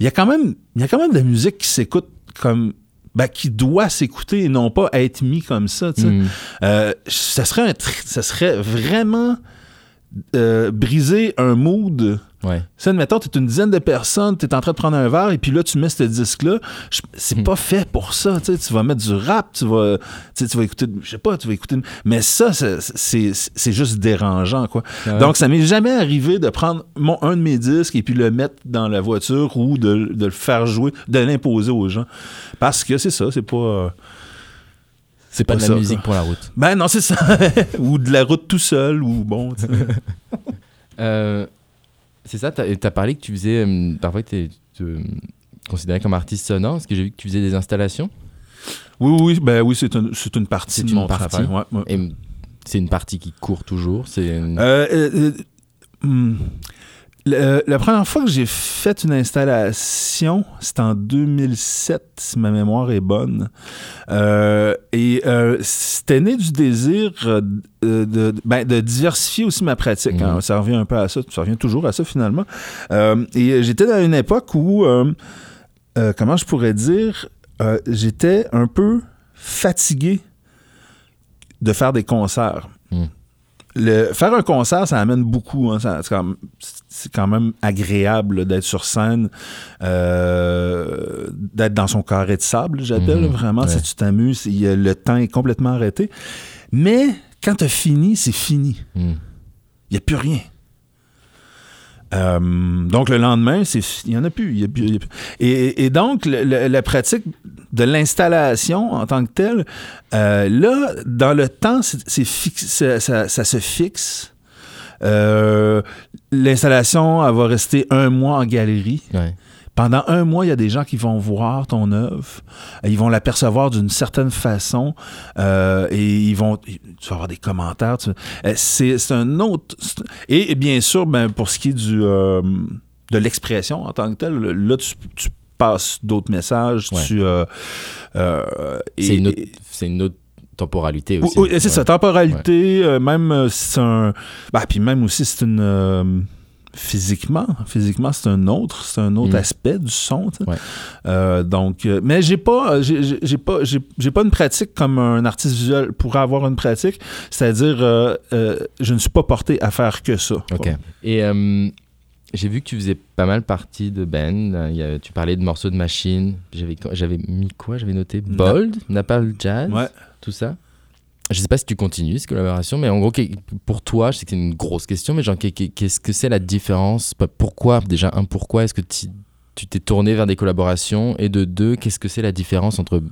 il 0.00 0.04
y 0.04 0.06
a 0.06 0.10
quand 0.10 0.26
même, 0.26 0.54
il 0.76 0.80
y 0.82 0.84
a 0.84 0.88
quand 0.88 0.98
même 0.98 1.10
de 1.12 1.16
la 1.18 1.22
musique 1.24 1.58
qui 1.58 1.68
s'écoute 1.68 2.08
comme, 2.40 2.72
ben, 3.14 3.28
qui 3.28 3.50
doit 3.50 3.88
s'écouter 3.88 4.44
et 4.44 4.48
non 4.48 4.70
pas 4.70 4.88
être 4.94 5.22
mis 5.22 5.42
comme 5.42 5.68
ça. 5.68 5.92
Tu 5.92 6.00
sais. 6.02 6.06
Hmm. 6.08 6.26
Euh, 6.64 6.92
ça 7.06 7.44
serait 7.44 7.62
un, 7.68 7.72
tr- 7.72 8.02
ça 8.06 8.22
serait 8.22 8.56
vraiment 8.56 9.36
euh, 10.36 10.70
briser 10.70 11.34
un 11.38 11.54
mood. 11.54 12.18
Ouais. 12.44 12.62
Ça, 12.76 12.90
admettons, 12.90 13.18
t'es 13.20 13.38
une 13.38 13.46
dizaine 13.46 13.70
de 13.70 13.78
personnes, 13.78 14.36
t'es 14.36 14.52
en 14.52 14.60
train 14.60 14.72
de 14.72 14.76
prendre 14.76 14.96
un 14.96 15.08
verre 15.08 15.30
et 15.30 15.38
puis 15.38 15.52
là, 15.52 15.62
tu 15.62 15.78
mets 15.78 15.88
ce 15.88 16.02
disque-là. 16.02 16.58
C'est 17.14 17.38
Hmm. 17.38 17.44
pas 17.44 17.54
fait 17.56 17.88
pour 17.88 18.14
ça. 18.14 18.40
Tu 18.40 18.52
sais, 18.52 18.58
tu 18.58 18.72
vas 18.74 18.82
mettre 18.82 19.00
du 19.00 19.14
rap, 19.14 19.52
tu 19.52 19.64
vas, 19.66 19.98
tu 20.36 20.46
tu 20.48 20.56
vas 20.56 20.64
écouter, 20.64 20.86
je 21.02 21.10
sais 21.10 21.18
pas, 21.18 21.38
tu 21.38 21.46
vas 21.46 21.54
écouter. 21.54 21.76
Mais 22.04 22.20
ça, 22.20 22.52
c'est- 22.52 23.72
juste 23.72 23.98
dérangeant, 24.00 24.66
quoi. 24.66 24.82
Ah 25.06 25.12
ouais. 25.14 25.18
Donc, 25.20 25.36
ça 25.36 25.46
m'est 25.46 25.62
jamais 25.62 25.92
arrivé 25.92 26.38
de 26.40 26.48
prendre 26.50 26.84
mon, 26.96 27.16
un 27.22 27.36
de 27.36 27.42
mes 27.42 27.58
disques 27.58 27.94
et 27.94 28.02
puis 28.02 28.14
le 28.14 28.30
mettre 28.32 28.56
dans 28.64 28.88
la 28.88 29.00
voiture 29.00 29.56
ou 29.56 29.78
de, 29.78 30.10
de 30.12 30.24
le 30.24 30.30
faire 30.32 30.66
jouer, 30.66 30.92
de 31.08 31.18
l'imposer 31.20 31.70
aux 31.70 31.88
gens. 31.88 32.06
Parce 32.58 32.82
que 32.82 32.98
c'est 32.98 33.10
ça, 33.10 33.26
c'est 33.30 33.42
pas. 33.42 33.56
euh, 33.56 33.88
c'est 35.30 35.44
pas 35.44 35.54
de 35.56 35.60
la 35.60 35.66
ça, 35.68 35.74
musique 35.76 35.96
quoi. 35.98 36.04
pour 36.04 36.14
la 36.14 36.20
route. 36.22 36.52
Ben 36.56 36.74
non, 36.74 36.88
c'est 36.88 37.00
ça. 37.00 37.14
ou 37.78 37.98
de 37.98 38.10
la 38.10 38.24
route 38.24 38.46
tout 38.48 38.58
seul, 38.58 39.02
ou 39.02 39.22
bon. 39.24 39.54
tu 39.54 39.62
sais. 39.62 39.68
Euh, 41.00 41.46
c'est 42.24 42.38
ça, 42.38 42.50
tu 42.52 42.60
as 42.60 42.90
parlé 42.90 43.14
que 43.14 43.20
tu 43.20 43.32
faisais. 43.32 43.64
euh, 43.66 43.94
parfois, 44.00 44.22
tu 44.22 44.48
te 44.74 44.98
considéré 45.68 46.00
comme 46.00 46.14
artiste 46.14 46.46
sonore, 46.46 46.72
parce 46.74 46.86
que 46.86 46.94
j'ai 46.94 47.04
vu 47.04 47.10
que 47.10 47.16
tu 47.16 47.28
faisais 47.28 47.40
des 47.40 47.54
installations? 47.54 48.10
Oui, 49.00 49.16
oui, 49.20 49.40
ben 49.40 49.62
oui, 49.62 49.74
c'est 49.74 49.94
un- 49.96 50.10
c'est 50.12 50.34
une 50.36 50.46
partie 50.46 50.74
C'est 50.74 50.82
de 50.84 50.90
une 50.90 50.94
mon 50.96 51.06
partie. 51.06 51.28
travail. 51.28 51.66
ouais, 51.72 51.78
ouais. 51.96 52.08
C'est 52.64 52.78
une 52.78 52.88
partie 52.88 53.18
qui 53.18 53.32
court 53.32 53.64
toujours. 53.64 54.06
C'est 54.06 54.38
une- 54.38 54.58
Euh, 54.58 54.86
euh, 54.92 55.32
euh, 56.04 56.06
hmm. 56.06 56.36
Le- 57.24 57.62
la 57.68 57.78
première 57.78 58.06
fois 58.06 58.24
que 58.24 58.30
j'ai 58.30 58.46
fait 58.46 59.04
une 59.04 59.12
installation, 59.12 60.44
c'était 60.58 60.80
en 60.80 60.94
2007, 60.94 62.02
si 62.18 62.38
ma 62.38 62.50
mémoire 62.50 62.90
est 62.90 63.00
bonne. 63.00 63.48
Euh, 64.10 64.74
et 64.92 65.22
euh, 65.24 65.56
c'était 65.60 66.20
né 66.20 66.36
du 66.36 66.50
désir 66.50 67.12
euh, 67.26 67.40
de, 67.82 68.34
ben, 68.44 68.66
de 68.66 68.80
diversifier 68.80 69.44
aussi 69.44 69.62
ma 69.62 69.76
pratique. 69.76 70.20
hein. 70.20 70.34
Mhm. 70.34 70.40
Ça 70.40 70.58
revient 70.58 70.74
un 70.74 70.84
peu 70.84 70.96
à 70.98 71.08
ça, 71.08 71.20
ça 71.30 71.42
revient 71.42 71.56
toujours 71.56 71.86
à 71.86 71.92
ça 71.92 72.04
finalement. 72.04 72.44
Euh, 72.90 73.24
et 73.34 73.62
j'étais 73.62 73.86
dans 73.86 74.02
une 74.04 74.14
époque 74.14 74.52
où, 74.54 74.84
euh, 74.84 75.12
euh, 75.98 76.12
comment 76.16 76.36
je 76.36 76.44
pourrais 76.44 76.74
dire, 76.74 77.28
euh, 77.60 77.78
j'étais 77.86 78.46
un 78.52 78.66
peu 78.66 79.00
fatigué 79.34 80.20
de 81.60 81.72
faire 81.72 81.92
des 81.92 82.02
concerts. 82.02 82.68
Mhm. 82.90 83.08
Le, 83.74 84.12
faire 84.12 84.34
un 84.34 84.42
concert, 84.42 84.86
ça 84.86 85.00
amène 85.00 85.22
beaucoup. 85.24 85.70
hein. 85.70 85.78
C'est, 85.80 86.08
quand 86.08 86.22
même, 86.22 86.36
c'est 86.88 87.10
quand 87.12 87.26
même 87.26 87.52
agréable 87.62 88.44
d'être 88.44 88.64
sur 88.64 88.84
scène, 88.84 89.30
euh, 89.82 91.26
d'être 91.54 91.74
dans 91.74 91.86
son 91.86 92.02
carré 92.02 92.36
de 92.36 92.42
sable, 92.42 92.82
j'appelle. 92.82 93.20
Mhm. 93.22 93.26
Vraiment, 93.28 93.62
Ouais. 93.62 93.68
si 93.68 93.82
tu 93.82 93.94
t'amuses, 93.94 94.46
le 94.46 94.92
temps 94.94 95.16
est 95.16 95.28
complètement 95.28 95.70
arrêté. 95.70 96.10
Mais 96.70 97.08
quand 97.42 97.54
tu 97.56 97.64
as 97.64 97.68
fini, 97.68 98.16
c'est 98.16 98.32
fini. 98.32 98.82
Hmm. 98.94 99.12
Il 99.90 99.92
n'y 99.92 99.96
a 99.98 100.00
plus 100.00 100.16
rien. 100.16 100.38
Euh, 102.12 102.38
donc, 102.40 103.08
le 103.08 103.16
lendemain, 103.16 103.62
il 103.74 104.10
n'y 104.10 104.16
en 104.16 104.24
a 104.24 104.30
plus. 104.30 104.68
Et, 105.40 105.90
donc, 105.90 106.26
la 106.26 106.82
pratique 106.82 107.24
de 107.72 107.84
l'installation 107.84 108.92
en 108.92 109.06
tant 109.06 109.24
que 109.24 109.30
telle, 109.32 109.64
euh, 110.14 110.48
là, 110.48 110.94
dans 111.06 111.34
le 111.34 111.48
temps, 111.48 111.80
ça, 111.82 111.98
se 111.98 113.58
fixe. 113.58 114.32
Euh, 115.02 115.82
l'installation, 116.30 117.32
va 117.32 117.46
rester 117.46 117.86
un 117.90 118.10
mois 118.10 118.38
en 118.38 118.44
galerie. 118.44 119.02
Pendant 119.74 120.04
un 120.06 120.24
mois, 120.24 120.44
il 120.44 120.48
y 120.48 120.52
a 120.52 120.56
des 120.56 120.68
gens 120.68 120.84
qui 120.84 120.98
vont 120.98 121.18
voir 121.18 121.66
ton 121.66 121.92
œuvre, 121.92 122.26
ils 122.84 122.98
vont 122.98 123.08
l'apercevoir 123.08 123.70
d'une 123.70 123.88
certaine 123.88 124.30
façon 124.30 124.94
euh, 125.38 125.88
et 125.90 126.18
ils 126.20 126.34
vont, 126.36 126.58
tu 126.58 126.78
vas 127.08 127.14
avoir 127.14 127.28
des 127.28 127.38
commentaires. 127.38 127.96
tu- 127.96 128.10
euh, 128.10 128.52
c'est, 128.54 128.98
c'est 128.98 129.14
un 129.14 129.40
autre. 129.40 129.74
Et, 130.28 130.50
et 130.50 130.54
bien 130.56 130.78
sûr, 130.82 131.06
ben, 131.06 131.30
pour 131.30 131.48
ce 131.48 131.58
qui 131.58 131.70
est 131.70 131.72
du, 131.72 132.02
euh, 132.02 132.42
de 133.12 133.18
l'expression 133.18 133.84
en 133.84 133.92
tant 133.92 134.10
que 134.10 134.16
telle, 134.18 134.38
là, 134.38 134.76
tu, 134.76 134.94
tu 135.16 135.30
passes 135.56 135.98
d'autres 136.02 136.30
messages. 136.30 136.88
Ouais. 136.92 137.02
Tu, 137.06 137.22
euh, 137.22 137.46
et- 138.98 139.02
C'est 139.02 139.16
une, 139.16 139.28
autre- 139.28 139.42
c'est 139.70 139.86
une 139.86 140.02
autre 140.02 140.16
temporalité 140.58 141.18
aussi. 141.18 141.38
oui, 141.38 141.48
c'est 141.52 141.64
Ouais. 141.64 141.70
ça, 141.70 141.84
temporalité, 141.84 142.98
même 143.00 143.48
si 143.48 143.64
c'est 143.72 143.80
un. 143.80 144.12
Bah, 144.52 144.64
puis 144.68 144.80
même 144.80 145.02
aussi, 145.02 145.24
c'est 145.24 145.46
une. 145.46 146.26
Euh, 146.74 146.78
physiquement, 146.78 147.46
physiquement, 147.66 148.12
c'est 148.12 148.28
un 148.28 148.46
autre, 148.46 148.84
c'est 148.84 149.00
un 149.00 149.14
autre 149.16 149.32
Mm. 149.34 149.36
aspect 149.36 149.78
du 149.78 149.90
son. 149.90 150.30
Ouais. 150.46 150.56
Euh, 151.06 151.42
donc, 151.42 151.84
euh, 151.86 152.00
mais 152.02 152.22
j'ai 152.22 152.36
pas, 152.36 152.80
j'ai 152.82 153.02
j'ai- 153.22 153.38
pas, 153.38 153.62
j'ai 153.64 153.78
j'ai 153.98 154.10
pas 154.10 154.22
une 154.22 154.30
pratique 154.30 154.74
comme 154.74 154.98
un 154.98 155.24
artiste 155.24 155.54
visuel 155.54 155.92
pourrait 155.92 156.20
avoir 156.20 156.46
une 156.46 156.56
pratique, 156.56 156.98
c'est-à-dire, 157.30 157.76
euh, 157.82 158.16
euh, 158.32 158.58
je 158.80 158.94
ne 158.94 158.98
suis 158.98 159.10
pas 159.10 159.22
porté 159.22 159.60
à 159.62 159.70
faire 159.70 160.02
que 160.02 160.16
ça. 160.16 160.36
Ok. 160.52 160.68
Et 161.02 161.22
euh, 161.22 161.68
j'ai 162.34 162.48
vu 162.48 162.60
que 162.62 162.66
tu 162.66 162.76
faisais 162.76 162.94
pas 163.16 163.26
mal 163.26 163.42
partie 163.42 163.90
de 163.90 164.04
band. 164.06 164.68
Il 164.70 164.76
y 164.76 164.82
a- 164.82 164.98
tu 164.98 165.12
parlais 165.12 165.36
de 165.36 165.42
morceaux 165.42 165.68
de 165.70 165.76
machine. 165.76 166.36
J'avais, 166.54 166.76
j'avais 166.92 167.18
mis 167.28 167.48
quoi? 167.58 167.76
J'avais 167.76 167.92
noté 167.92 168.22
Na- 168.26 168.36
Bold, 168.36 168.76
Napalm 168.88 169.34
Jazz, 169.38 169.70
Ouais. 169.70 169.88
tout 170.22 170.32
ça. 170.32 170.56
Je 171.32 171.40
sais 171.40 171.48
pas 171.48 171.58
si 171.58 171.64
tu 171.64 171.76
continues 171.76 172.18
ces 172.18 172.26
collaborations, 172.26 172.78
mais 172.78 172.88
en 172.88 172.98
gros, 172.98 173.12
pour 173.66 173.82
toi, 173.82 174.10
je 174.10 174.18
sais 174.18 174.24
que 174.24 174.30
c'est 174.30 174.36
une 174.36 174.54
grosse 174.54 174.86
question, 174.86 175.14
mais 175.14 175.22
genre, 175.22 175.36
qu'est- 175.38 175.50
qu'est- 175.52 175.68
qu'est-ce 175.68 176.00
que 176.00 176.12
c'est 176.12 176.28
la 176.28 176.38
différence? 176.38 177.14
Pas- 177.14 177.28
Pourquoi, 177.28 177.80
déjà, 177.80 178.10
un, 178.14 178.24
pourquoi 178.24 178.64
est-ce 178.64 178.74
que 178.74 178.80
tu 178.80 179.66
t'es 179.66 179.80
tourné 179.80 180.14
vers 180.14 180.26
des 180.26 180.36
collaborations? 180.36 181.16
Et 181.18 181.28
de 181.28 181.44
deux, 181.44 181.76
qu'est-ce 181.76 181.98
que 181.98 182.08
c'est 182.08 182.22
la 182.22 182.32
différence 182.32 182.78
entre 182.78 183.02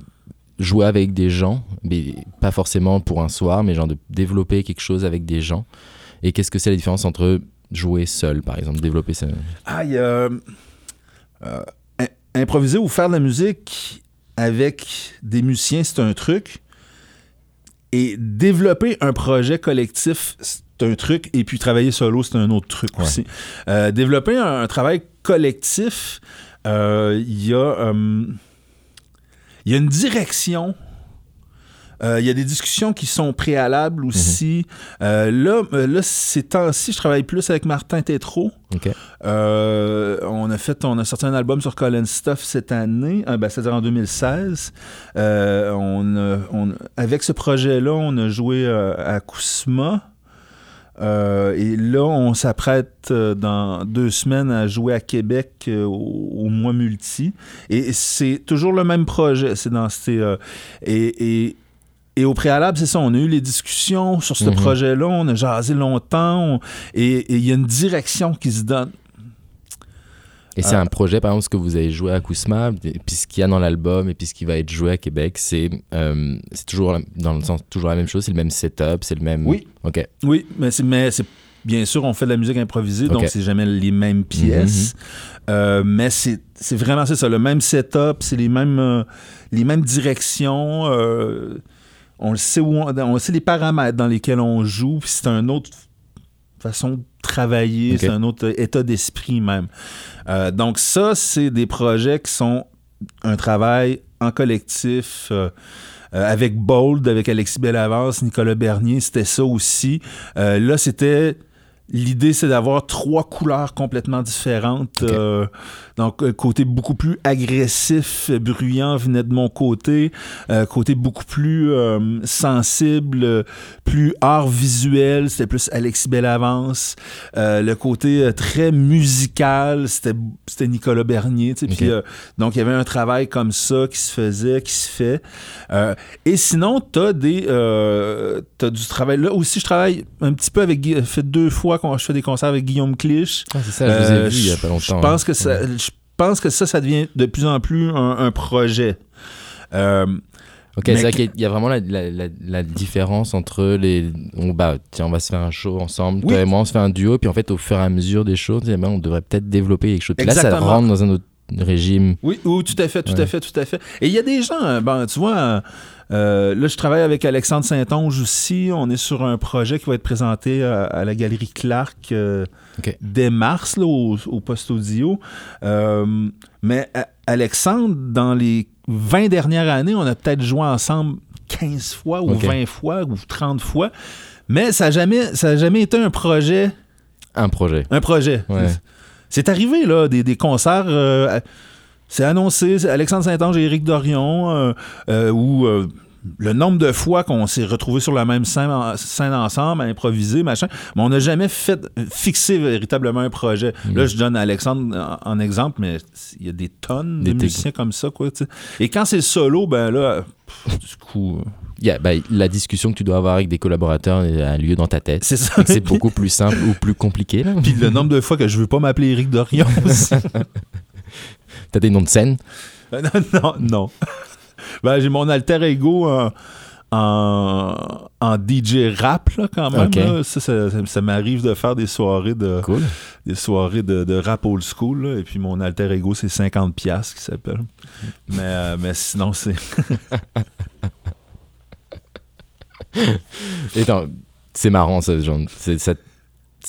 jouer 0.59 0.85
avec 0.85 1.13
des 1.13 1.29
gens, 1.29 1.63
mais 1.83 2.15
pas 2.39 2.51
forcément 2.51 2.99
pour 2.99 3.21
un 3.23 3.29
soir, 3.29 3.63
mais 3.63 3.73
genre 3.73 3.87
de 3.87 3.97
développer 4.09 4.63
quelque 4.63 4.81
chose 4.81 5.05
avec 5.05 5.25
des 5.25 5.41
gens? 5.41 5.65
Et 6.23 6.31
qu'est-ce 6.31 6.51
que 6.51 6.59
c'est 6.59 6.69
la 6.69 6.75
différence 6.75 7.05
entre 7.05 7.39
jouer 7.71 8.05
seul, 8.05 8.41
par 8.43 8.57
exemple, 8.59 8.79
développer 8.79 9.13
ça? 9.13 9.27
Ah, 9.65 9.83
improviser 12.33 12.77
ou 12.77 12.87
faire 12.87 13.07
de 13.07 13.13
la 13.13 13.19
musique 13.19 14.01
avec 14.37 14.85
des 15.23 15.41
musiciens, 15.41 15.83
c'est 15.83 15.99
un 15.99 16.13
truc. 16.13 16.59
Et 17.93 18.15
développer 18.17 18.97
un 19.01 19.11
projet 19.13 19.59
collectif, 19.59 20.35
c'est 20.39 20.61
un 20.81 20.95
truc. 20.95 21.29
Et 21.33 21.43
puis 21.43 21.59
travailler 21.59 21.91
solo, 21.91 22.23
c'est 22.23 22.37
un 22.37 22.49
autre 22.49 22.67
truc 22.67 22.97
Ouais. 22.97 23.03
aussi. 23.03 23.25
Euh, 23.67 23.91
développer 23.91 24.37
un, 24.37 24.61
un 24.61 24.67
travail 24.67 25.01
collectif, 25.23 26.21
euh, 26.67 27.21
il 27.25 27.45
y 27.47 27.53
a. 27.53 27.57
euh, 27.57 28.25
il 29.65 29.71
y 29.71 29.75
a 29.75 29.77
une 29.77 29.89
direction. 29.89 30.73
Euh, 32.03 32.19
Il 32.19 32.25
y 32.25 32.29
a 32.29 32.33
des 32.33 32.43
discussions 32.45 32.93
qui 32.93 33.05
sont 33.05 33.31
préalables 33.33 34.05
aussi. 34.05 34.65
Euh, 35.01 35.29
là, 35.31 35.61
euh, 35.73 35.85
là, 35.87 36.01
ces 36.01 36.43
temps-ci, 36.43 36.91
je 36.93 36.97
travaille 36.97 37.23
plus 37.23 37.49
avec 37.49 37.65
Martin 37.65 38.01
Tétrault. 38.01 38.51
Euh, 39.25 40.17
on 40.23 40.49
a 40.49 40.57
fait, 40.57 40.83
on 40.85 40.97
a 40.97 41.05
sorti 41.05 41.25
un 41.25 41.33
album 41.33 41.61
sur 41.61 41.75
Colin 41.75 42.05
Stuff 42.05 42.41
cette 42.43 42.71
année, 42.71 43.23
euh, 43.27 43.37
ben, 43.37 43.49
c'est-à-dire 43.49 43.73
en 43.75 43.81
2016. 43.81 44.73
Euh, 45.15 45.71
on 45.73 46.15
a- 46.17 46.39
on- 46.51 46.73
avec 46.97 47.21
ce 47.23 47.31
projet-là, 47.31 47.91
on 47.93 48.17
a 48.17 48.29
joué 48.29 48.67
à 48.67 49.19
Kousma. 49.19 50.07
Et 50.99 51.75
là, 51.77 52.03
on 52.03 52.33
s'apprête 52.35 53.11
dans 53.11 53.85
deux 53.85 54.11
semaines 54.11 54.51
à 54.51 54.67
jouer 54.67 54.93
à 54.93 54.99
Québec 54.99 55.67
au, 55.67 56.29
au 56.45 56.49
mois 56.49 56.73
multi. 56.73 57.33
Et 57.69 57.91
c'est 57.91 58.39
toujours 58.45 58.71
le 58.73 58.83
même 58.83 59.05
projet. 59.05 59.55
C'est 59.55 59.71
dans 59.71 59.89
ces, 59.89 60.21
et, 60.85 61.45
et, 61.47 61.55
et 62.15 62.25
au 62.25 62.33
préalable, 62.33 62.77
c'est 62.77 62.85
ça. 62.85 62.99
On 62.99 63.13
a 63.13 63.17
eu 63.17 63.27
les 63.27 63.41
discussions 63.41 64.19
sur 64.19 64.35
ce 64.35 64.45
Mhm. 64.49 64.55
projet-là. 64.55 65.07
On 65.07 65.27
a 65.27 65.35
jasé 65.35 65.73
longtemps. 65.73 66.55
on- 66.55 66.59
et 66.93 67.33
il 67.33 67.45
y 67.45 67.51
a 67.51 67.55
une 67.55 67.65
direction 67.65 68.33
qui 68.33 68.51
se 68.51 68.63
donne. 68.63 68.91
Et 70.57 70.61
c'est 70.61 70.75
Euh, 70.75 70.81
un 70.81 70.85
projet, 70.85 71.21
par 71.21 71.31
exemple, 71.31 71.43
ce 71.45 71.49
que 71.49 71.55
vous 71.57 71.77
avez 71.77 71.91
joué 71.91 72.11
à 72.11 72.19
Kousma, 72.19 72.71
et 72.83 72.99
puis 73.05 73.15
ce 73.15 73.25
qu'il 73.25 73.39
y 73.39 73.43
a 73.43 73.47
dans 73.47 73.59
l'album, 73.59 74.09
et 74.09 74.13
puis 74.13 74.27
ce 74.27 74.33
qui 74.33 74.43
va 74.43 74.57
être 74.57 74.69
joué 74.69 74.91
à 74.91 74.97
Québec, 74.97 75.37
c'est 75.37 75.69
euh, 75.93 76.37
toujours, 76.67 76.91
la- 76.91 76.99
dans 77.15 77.33
le 77.33 77.41
sens, 77.41 77.61
toujours 77.69 77.89
la 77.89 77.95
même 77.95 78.07
chose, 78.07 78.25
c'est 78.25 78.31
le 78.31 78.37
même 78.37 78.49
setup, 78.49 79.03
c'est 79.03 79.15
le 79.15 79.23
même... 79.23 79.47
Oui. 79.47 79.65
Ok. 79.83 80.05
Oui, 80.23 80.45
mais 80.59 80.69
c'est, 80.69 80.83
mais 80.83 81.09
bien 81.63 81.85
sûr, 81.85 82.03
on 82.03 82.13
fait 82.13 82.25
de 82.25 82.31
la 82.31 82.37
musique 82.37 82.57
improvisée, 82.57 83.07
donc 83.07 83.23
Ok. 83.23 83.29
c'est 83.29 83.41
jamais 83.41 83.65
les 83.65 83.91
mêmes 83.91 84.25
pièces. 84.25 84.93
Euh, 85.49 85.83
mais 85.85 86.09
c'est, 86.09 86.41
vraiment 86.75 87.05
ça, 87.05 87.29
le 87.29 87.39
même 87.39 87.61
setup, 87.61 88.17
c'est 88.19 88.35
les 88.35 88.49
mêmes, 88.49 88.77
euh, 88.79 89.03
les 89.53 89.63
mêmes 89.63 89.81
directions. 89.85 90.83
On 92.21 92.31
le 92.31 92.37
sait 92.37 92.61
où 92.61 92.75
on, 92.75 92.97
on 92.97 93.19
sait 93.19 93.31
les 93.31 93.41
paramètres 93.41 93.97
dans 93.97 94.07
lesquels 94.07 94.39
on 94.39 94.63
joue, 94.63 94.99
puis 94.99 95.09
c'est 95.09 95.27
un 95.27 95.49
autre 95.49 95.71
façon 96.59 96.91
de 96.91 96.99
travailler, 97.23 97.97
c'est 97.97 98.09
un 98.09 98.23
autre 98.23 98.53
état 98.59 98.83
d'esprit 98.83 99.41
même. 99.41 99.67
Euh, 100.29 100.51
donc 100.51 100.77
ça, 100.77 101.15
c'est 101.15 101.49
des 101.49 101.65
projets 101.65 102.19
qui 102.19 102.31
sont 102.31 102.65
un 103.23 103.35
travail 103.35 104.01
en 104.19 104.31
collectif. 104.31 105.29
euh, 105.31 105.49
euh, 106.13 106.29
avec 106.29 106.57
Bold, 106.57 107.07
avec 107.07 107.29
Alexis 107.29 107.57
Bellavance, 107.57 108.21
Nicolas 108.21 108.53
Bernier, 108.53 108.99
c'était 108.99 109.23
ça 109.23 109.45
aussi. 109.45 110.01
Là, 110.35 110.77
c'était. 110.77 111.37
L'idée, 111.91 112.33
c'est 112.33 112.47
d'avoir 112.47 112.85
trois 112.85 113.23
couleurs 113.23 113.73
complètement 113.73 114.21
différentes. 114.21 115.03
Ok. 115.03 115.11
Euh, 115.11 115.45
donc, 115.97 116.23
euh, 116.23 116.33
côté 116.33 116.65
beaucoup 116.65 116.95
plus 116.95 117.19
agressif, 117.23 118.31
bruyant 118.31 118.95
venait 118.97 119.21
de 119.21 119.33
mon 119.33 119.49
côté. 119.49 120.11
Euh, 120.49 120.65
côté 120.65 120.95
beaucoup 120.95 121.25
plus 121.25 121.71
euh, 121.71 122.19
sensible, 122.23 123.45
plus 123.83 124.13
art 124.21 124.47
visuel, 124.47 125.29
c'était 125.29 125.47
plus 125.47 125.69
Alexis 125.71 126.09
Bellavance. 126.09 126.95
Le 127.35 127.73
côté 127.73 128.31
très 128.35 128.71
musical, 128.71 129.87
c'était 129.87 130.67
Nicolas 130.67 131.03
Bernier. 131.03 131.53
donc, 132.37 132.55
il 132.55 132.59
y 132.59 132.61
avait 132.61 132.73
un 132.73 132.83
travail 132.83 133.27
comme 133.27 133.51
ça 133.51 133.87
qui 133.89 133.99
se 133.99 134.11
faisait, 134.11 134.61
qui 134.61 134.73
se 134.73 134.89
fait. 134.89 135.21
Et 136.25 136.37
sinon, 136.37 136.81
tu 136.81 136.99
as 136.99 137.13
des. 137.13 137.43
t'as 138.57 138.69
du 138.69 138.85
travail. 138.87 139.17
Là 139.17 139.33
aussi, 139.33 139.59
je 139.59 139.65
travaille 139.65 140.05
un 140.21 140.33
petit 140.33 140.51
peu 140.51 140.61
avec. 140.61 140.81
Fait 141.03 141.23
deux 141.23 141.49
fois 141.49 141.77
qu'on 141.81 141.97
je 141.97 142.05
fais 142.05 142.13
des 142.13 142.21
concerts 142.21 142.49
avec 142.49 142.63
Guillaume 142.65 142.95
Clich. 142.95 143.43
Ah, 143.53 143.59
c'est 143.63 143.71
ça, 143.71 143.87
je 143.89 144.05
vous 144.05 144.11
ai 144.11 144.15
Euh, 144.15 144.27
vu 144.29 144.37
il 144.37 144.47
y 144.47 144.51
a 144.51 144.57
pas 144.57 144.67
longtemps. 144.69 144.79
Je 144.97 145.01
pense, 145.01 145.21
hein. 145.23 145.25
que 145.27 145.33
ça, 145.33 145.61
je 145.67 145.89
pense 146.17 146.39
que 146.39 146.49
ça, 146.49 146.65
ça 146.67 146.79
devient 146.79 147.07
de 147.15 147.25
plus 147.25 147.45
en 147.45 147.59
plus 147.59 147.89
un, 147.89 148.17
un 148.17 148.31
projet. 148.31 148.97
Euh, 149.73 150.05
Ok, 150.77 150.83
c'est 150.85 151.01
vrai 151.01 151.11
qu'il 151.11 151.29
y 151.35 151.43
a 151.43 151.49
vraiment 151.49 151.67
la, 151.67 151.81
la- 151.81 152.09
la- 152.09 152.29
la 152.39 152.63
différence 152.63 153.33
entre 153.33 153.75
les. 153.75 154.09
On, 154.37 154.53
bah, 154.53 154.77
tiens, 154.89 155.07
on 155.07 155.09
va 155.11 155.19
se 155.19 155.27
faire 155.29 155.41
un 155.41 155.51
show 155.51 155.77
ensemble. 155.81 156.19
Oui. 156.23 156.29
Toi 156.29 156.39
et 156.39 156.45
moi, 156.45 156.59
on 156.61 156.65
se 156.65 156.71
fait 156.71 156.79
un 156.79 156.89
duo. 156.89 157.17
Puis 157.17 157.27
en 157.29 157.33
fait, 157.33 157.51
au 157.51 157.57
fur 157.57 157.75
et 157.75 157.81
à 157.81 157.89
mesure 157.89 158.23
des 158.23 158.37
choses, 158.37 158.61
ben, 158.63 158.85
on 158.85 158.97
devrait 158.97 159.19
peut-être 159.21 159.49
développer 159.49 159.89
quelque 159.91 160.01
chose. 160.03 160.15
Là, 160.25 160.33
ça 160.33 160.57
rentre 160.59 160.87
dans 160.87 161.03
un 161.03 161.09
autre 161.09 161.25
régime. 161.59 162.15
Oui, 162.23 162.39
oui, 162.45 162.63
tout 162.63 162.75
à 162.81 162.87
fait, 162.87 163.03
tout 163.03 163.13
Ouais. 163.13 163.21
à 163.21 163.25
fait, 163.25 163.39
tout 163.39 163.57
à 163.59 163.65
fait. 163.65 163.81
Et 164.01 164.07
il 164.07 164.13
y 164.13 164.19
a 164.19 164.21
des 164.23 164.41
gens, 164.41 164.61
euh, 164.63 164.81
ben, 164.81 165.05
tu 165.05 165.19
vois, 165.19 165.35
euh, 165.37 165.61
euh, 166.11 166.55
là, 166.55 166.67
je 166.67 166.75
travaille 166.77 167.01
avec 167.01 167.23
Alexandre 167.25 167.65
Saint-Onge 167.65 168.21
aussi. 168.21 168.69
On 168.73 168.89
est 168.89 168.97
sur 168.97 169.23
un 169.23 169.37
projet 169.37 169.79
qui 169.79 169.85
va 169.85 169.95
être 169.95 170.03
présenté 170.03 170.63
à 170.63 171.03
la 171.05 171.15
Galerie 171.15 171.47
Clark 171.53 172.11
euh, 172.11 172.45
dès 173.01 173.29
mars, 173.29 173.77
là, 173.77 173.85
au, 173.85 174.17
au 174.27 174.39
poste 174.41 174.71
audio. 174.71 175.19
Euh, 175.63 176.05
mais 176.61 176.89
Alexandre, 177.27 177.95
dans 177.97 178.33
les 178.33 178.67
20 178.87 179.29
dernières 179.29 179.69
années, 179.73 179.95
on 179.95 180.01
a 180.01 180.15
peut-être 180.15 180.41
joué 180.41 180.61
ensemble 180.61 181.19
15 181.47 181.93
fois 181.93 182.21
ou 182.21 182.31
Ok. 182.33 182.43
20 182.43 182.65
fois 182.65 183.03
ou 183.03 183.15
30 183.27 183.61
fois. 183.61 183.91
Mais 184.49 184.71
ça 184.73 184.85
n'a 184.85 184.91
jamais, 184.91 185.33
ça 185.35 185.49
a 185.49 185.55
jamais 185.55 185.81
été 185.81 185.97
un 185.97 186.09
projet 186.09 186.71
Un 187.35 187.47
projet. 187.47 187.83
un 187.89 188.01
projet. 188.01 188.43
Ouais. 188.49 188.67
C'est 189.31 189.49
arrivé, 189.49 189.85
là, 189.85 190.07
des, 190.07 190.35
concerts. 190.35 190.85
euh, 190.87 191.39
c'est 192.11 192.25
annoncé, 192.25 192.85
Alexandre 192.85 193.23
Saint-Ange 193.23 193.55
et 193.55 193.63
Éric 193.63 193.85
Dorion, 193.85 194.51
euh, 194.51 194.73
euh, 195.09 195.31
où 195.31 195.65
euh, 195.65 195.87
le 196.37 196.53
nombre 196.53 196.77
de 196.77 196.91
fois 196.91 197.23
qu'on 197.23 197.47
s'est 197.47 197.65
retrouvés 197.65 197.99
sur 197.99 198.13
la 198.13 198.25
même 198.25 198.45
scène, 198.45 198.69
en- 198.69 198.95
scène 198.97 199.33
ensemble, 199.33 199.81
à 199.81 199.85
improviser, 199.85 200.43
machin, 200.43 200.67
mais 200.95 201.01
on 201.01 201.09
n'a 201.09 201.19
jamais 201.19 201.47
fait 201.47 201.87
fixer 202.11 202.57
véritablement 202.59 203.21
un 203.21 203.29
projet. 203.29 203.73
Mm. 203.85 203.97
Là, 203.97 204.05
je 204.05 204.17
donne 204.17 204.35
Alexandre 204.35 205.17
en, 205.25 205.31
en 205.31 205.39
exemple, 205.39 205.81
mais 205.81 205.97
il 206.39 206.45
y 206.45 206.49
a 206.49 206.53
des 206.53 206.69
tonnes 206.69 207.23
Des 207.23 207.33
de 207.33 207.41
musiciens 207.41 207.71
comme 207.71 207.91
ça, 207.91 208.09
quoi. 208.11 208.29
Et 208.79 208.89
quand 208.89 209.05
c'est 209.05 209.21
solo, 209.21 209.65
ben 209.67 209.89
là, 209.91 210.23
pff, 210.45 210.79
du 210.79 210.95
coup, 210.97 211.37
euh, 211.39 211.41
Il 211.79 211.87
y 211.87 211.91
a, 211.91 211.97
bah, 211.97 212.11
la 212.29 212.47
discussion 212.47 212.91
que 212.91 212.97
tu 212.97 213.03
dois 213.03 213.17
avoir 213.17 213.33
avec 213.33 213.47
des 213.49 213.57
collaborateurs 213.57 214.19
a 214.19 214.57
lieu 214.57 214.75
dans 214.75 214.87
ta 214.87 214.99
tête. 214.99 215.23
c'est 215.23 215.37
ça. 215.37 215.63
C'est 215.65 215.79
beaucoup 215.83 216.11
plus 216.11 216.29
simple 216.29 216.57
ou 216.69 216.73
plus 216.73 216.93
compliqué. 216.93 217.41
là. 217.43 217.53
Puis 217.63 217.73
le 217.73 217.89
nombre 217.89 218.09
de 218.09 218.21
fois 218.21 218.37
que 218.37 218.47
je 218.47 218.59
veux 218.59 218.67
pas 218.67 218.77
m'appeler 218.79 219.07
Éric 219.13 219.29
Dorion 219.31 219.65
aussi. 219.85 220.13
T'as 221.71 221.79
des 221.79 221.89
noms 221.89 222.01
de 222.01 222.09
scène? 222.09 222.37
Euh, 222.93 223.01
non, 223.01 223.21
non, 223.41 223.53
non. 223.59 223.89
Ben, 224.83 224.99
j'ai 224.99 225.09
mon 225.09 225.27
alter 225.29 225.61
ego 225.63 226.07
en, 226.09 226.31
en, 226.93 228.09
en 228.19 228.35
DJ 228.35 228.93
rap, 228.97 229.29
là, 229.37 229.47
quand 229.53 229.69
même. 229.71 229.89
Là. 229.95 230.23
Ça, 230.23 230.39
ça, 230.39 230.69
ça- 230.69 230.85
ça 230.85 231.01
m'arrive 231.01 231.41
de 231.41 231.53
faire 231.53 231.75
des 231.75 231.87
soirées 231.87 232.33
de, 232.35 232.59
Cool. 232.61 232.81
des 233.25 233.35
soirées 233.35 233.83
de, 233.83 234.03
de 234.03 234.15
rap 234.15 234.45
old 234.45 234.61
school. 234.63 235.03
là. 235.07 235.19
et 235.19 235.23
puis 235.23 235.39
mon 235.39 235.59
alter 235.61 235.89
ego, 235.91 236.13
c'est 236.13 236.27
50$ 236.27 236.73
piastres 236.73 237.15
qui 237.15 237.21
s'appelle. 237.21 237.61
mais, 238.27 238.37
euh, 238.41 238.77
mais 238.79 238.93
sinon, 238.93 239.31
c'est. 239.33 239.55
Et 243.75 243.85
c'est 244.53 244.69
marrant, 244.69 244.99
ça, 245.01 245.17
genre, 245.19 245.39
c'est 245.49 245.97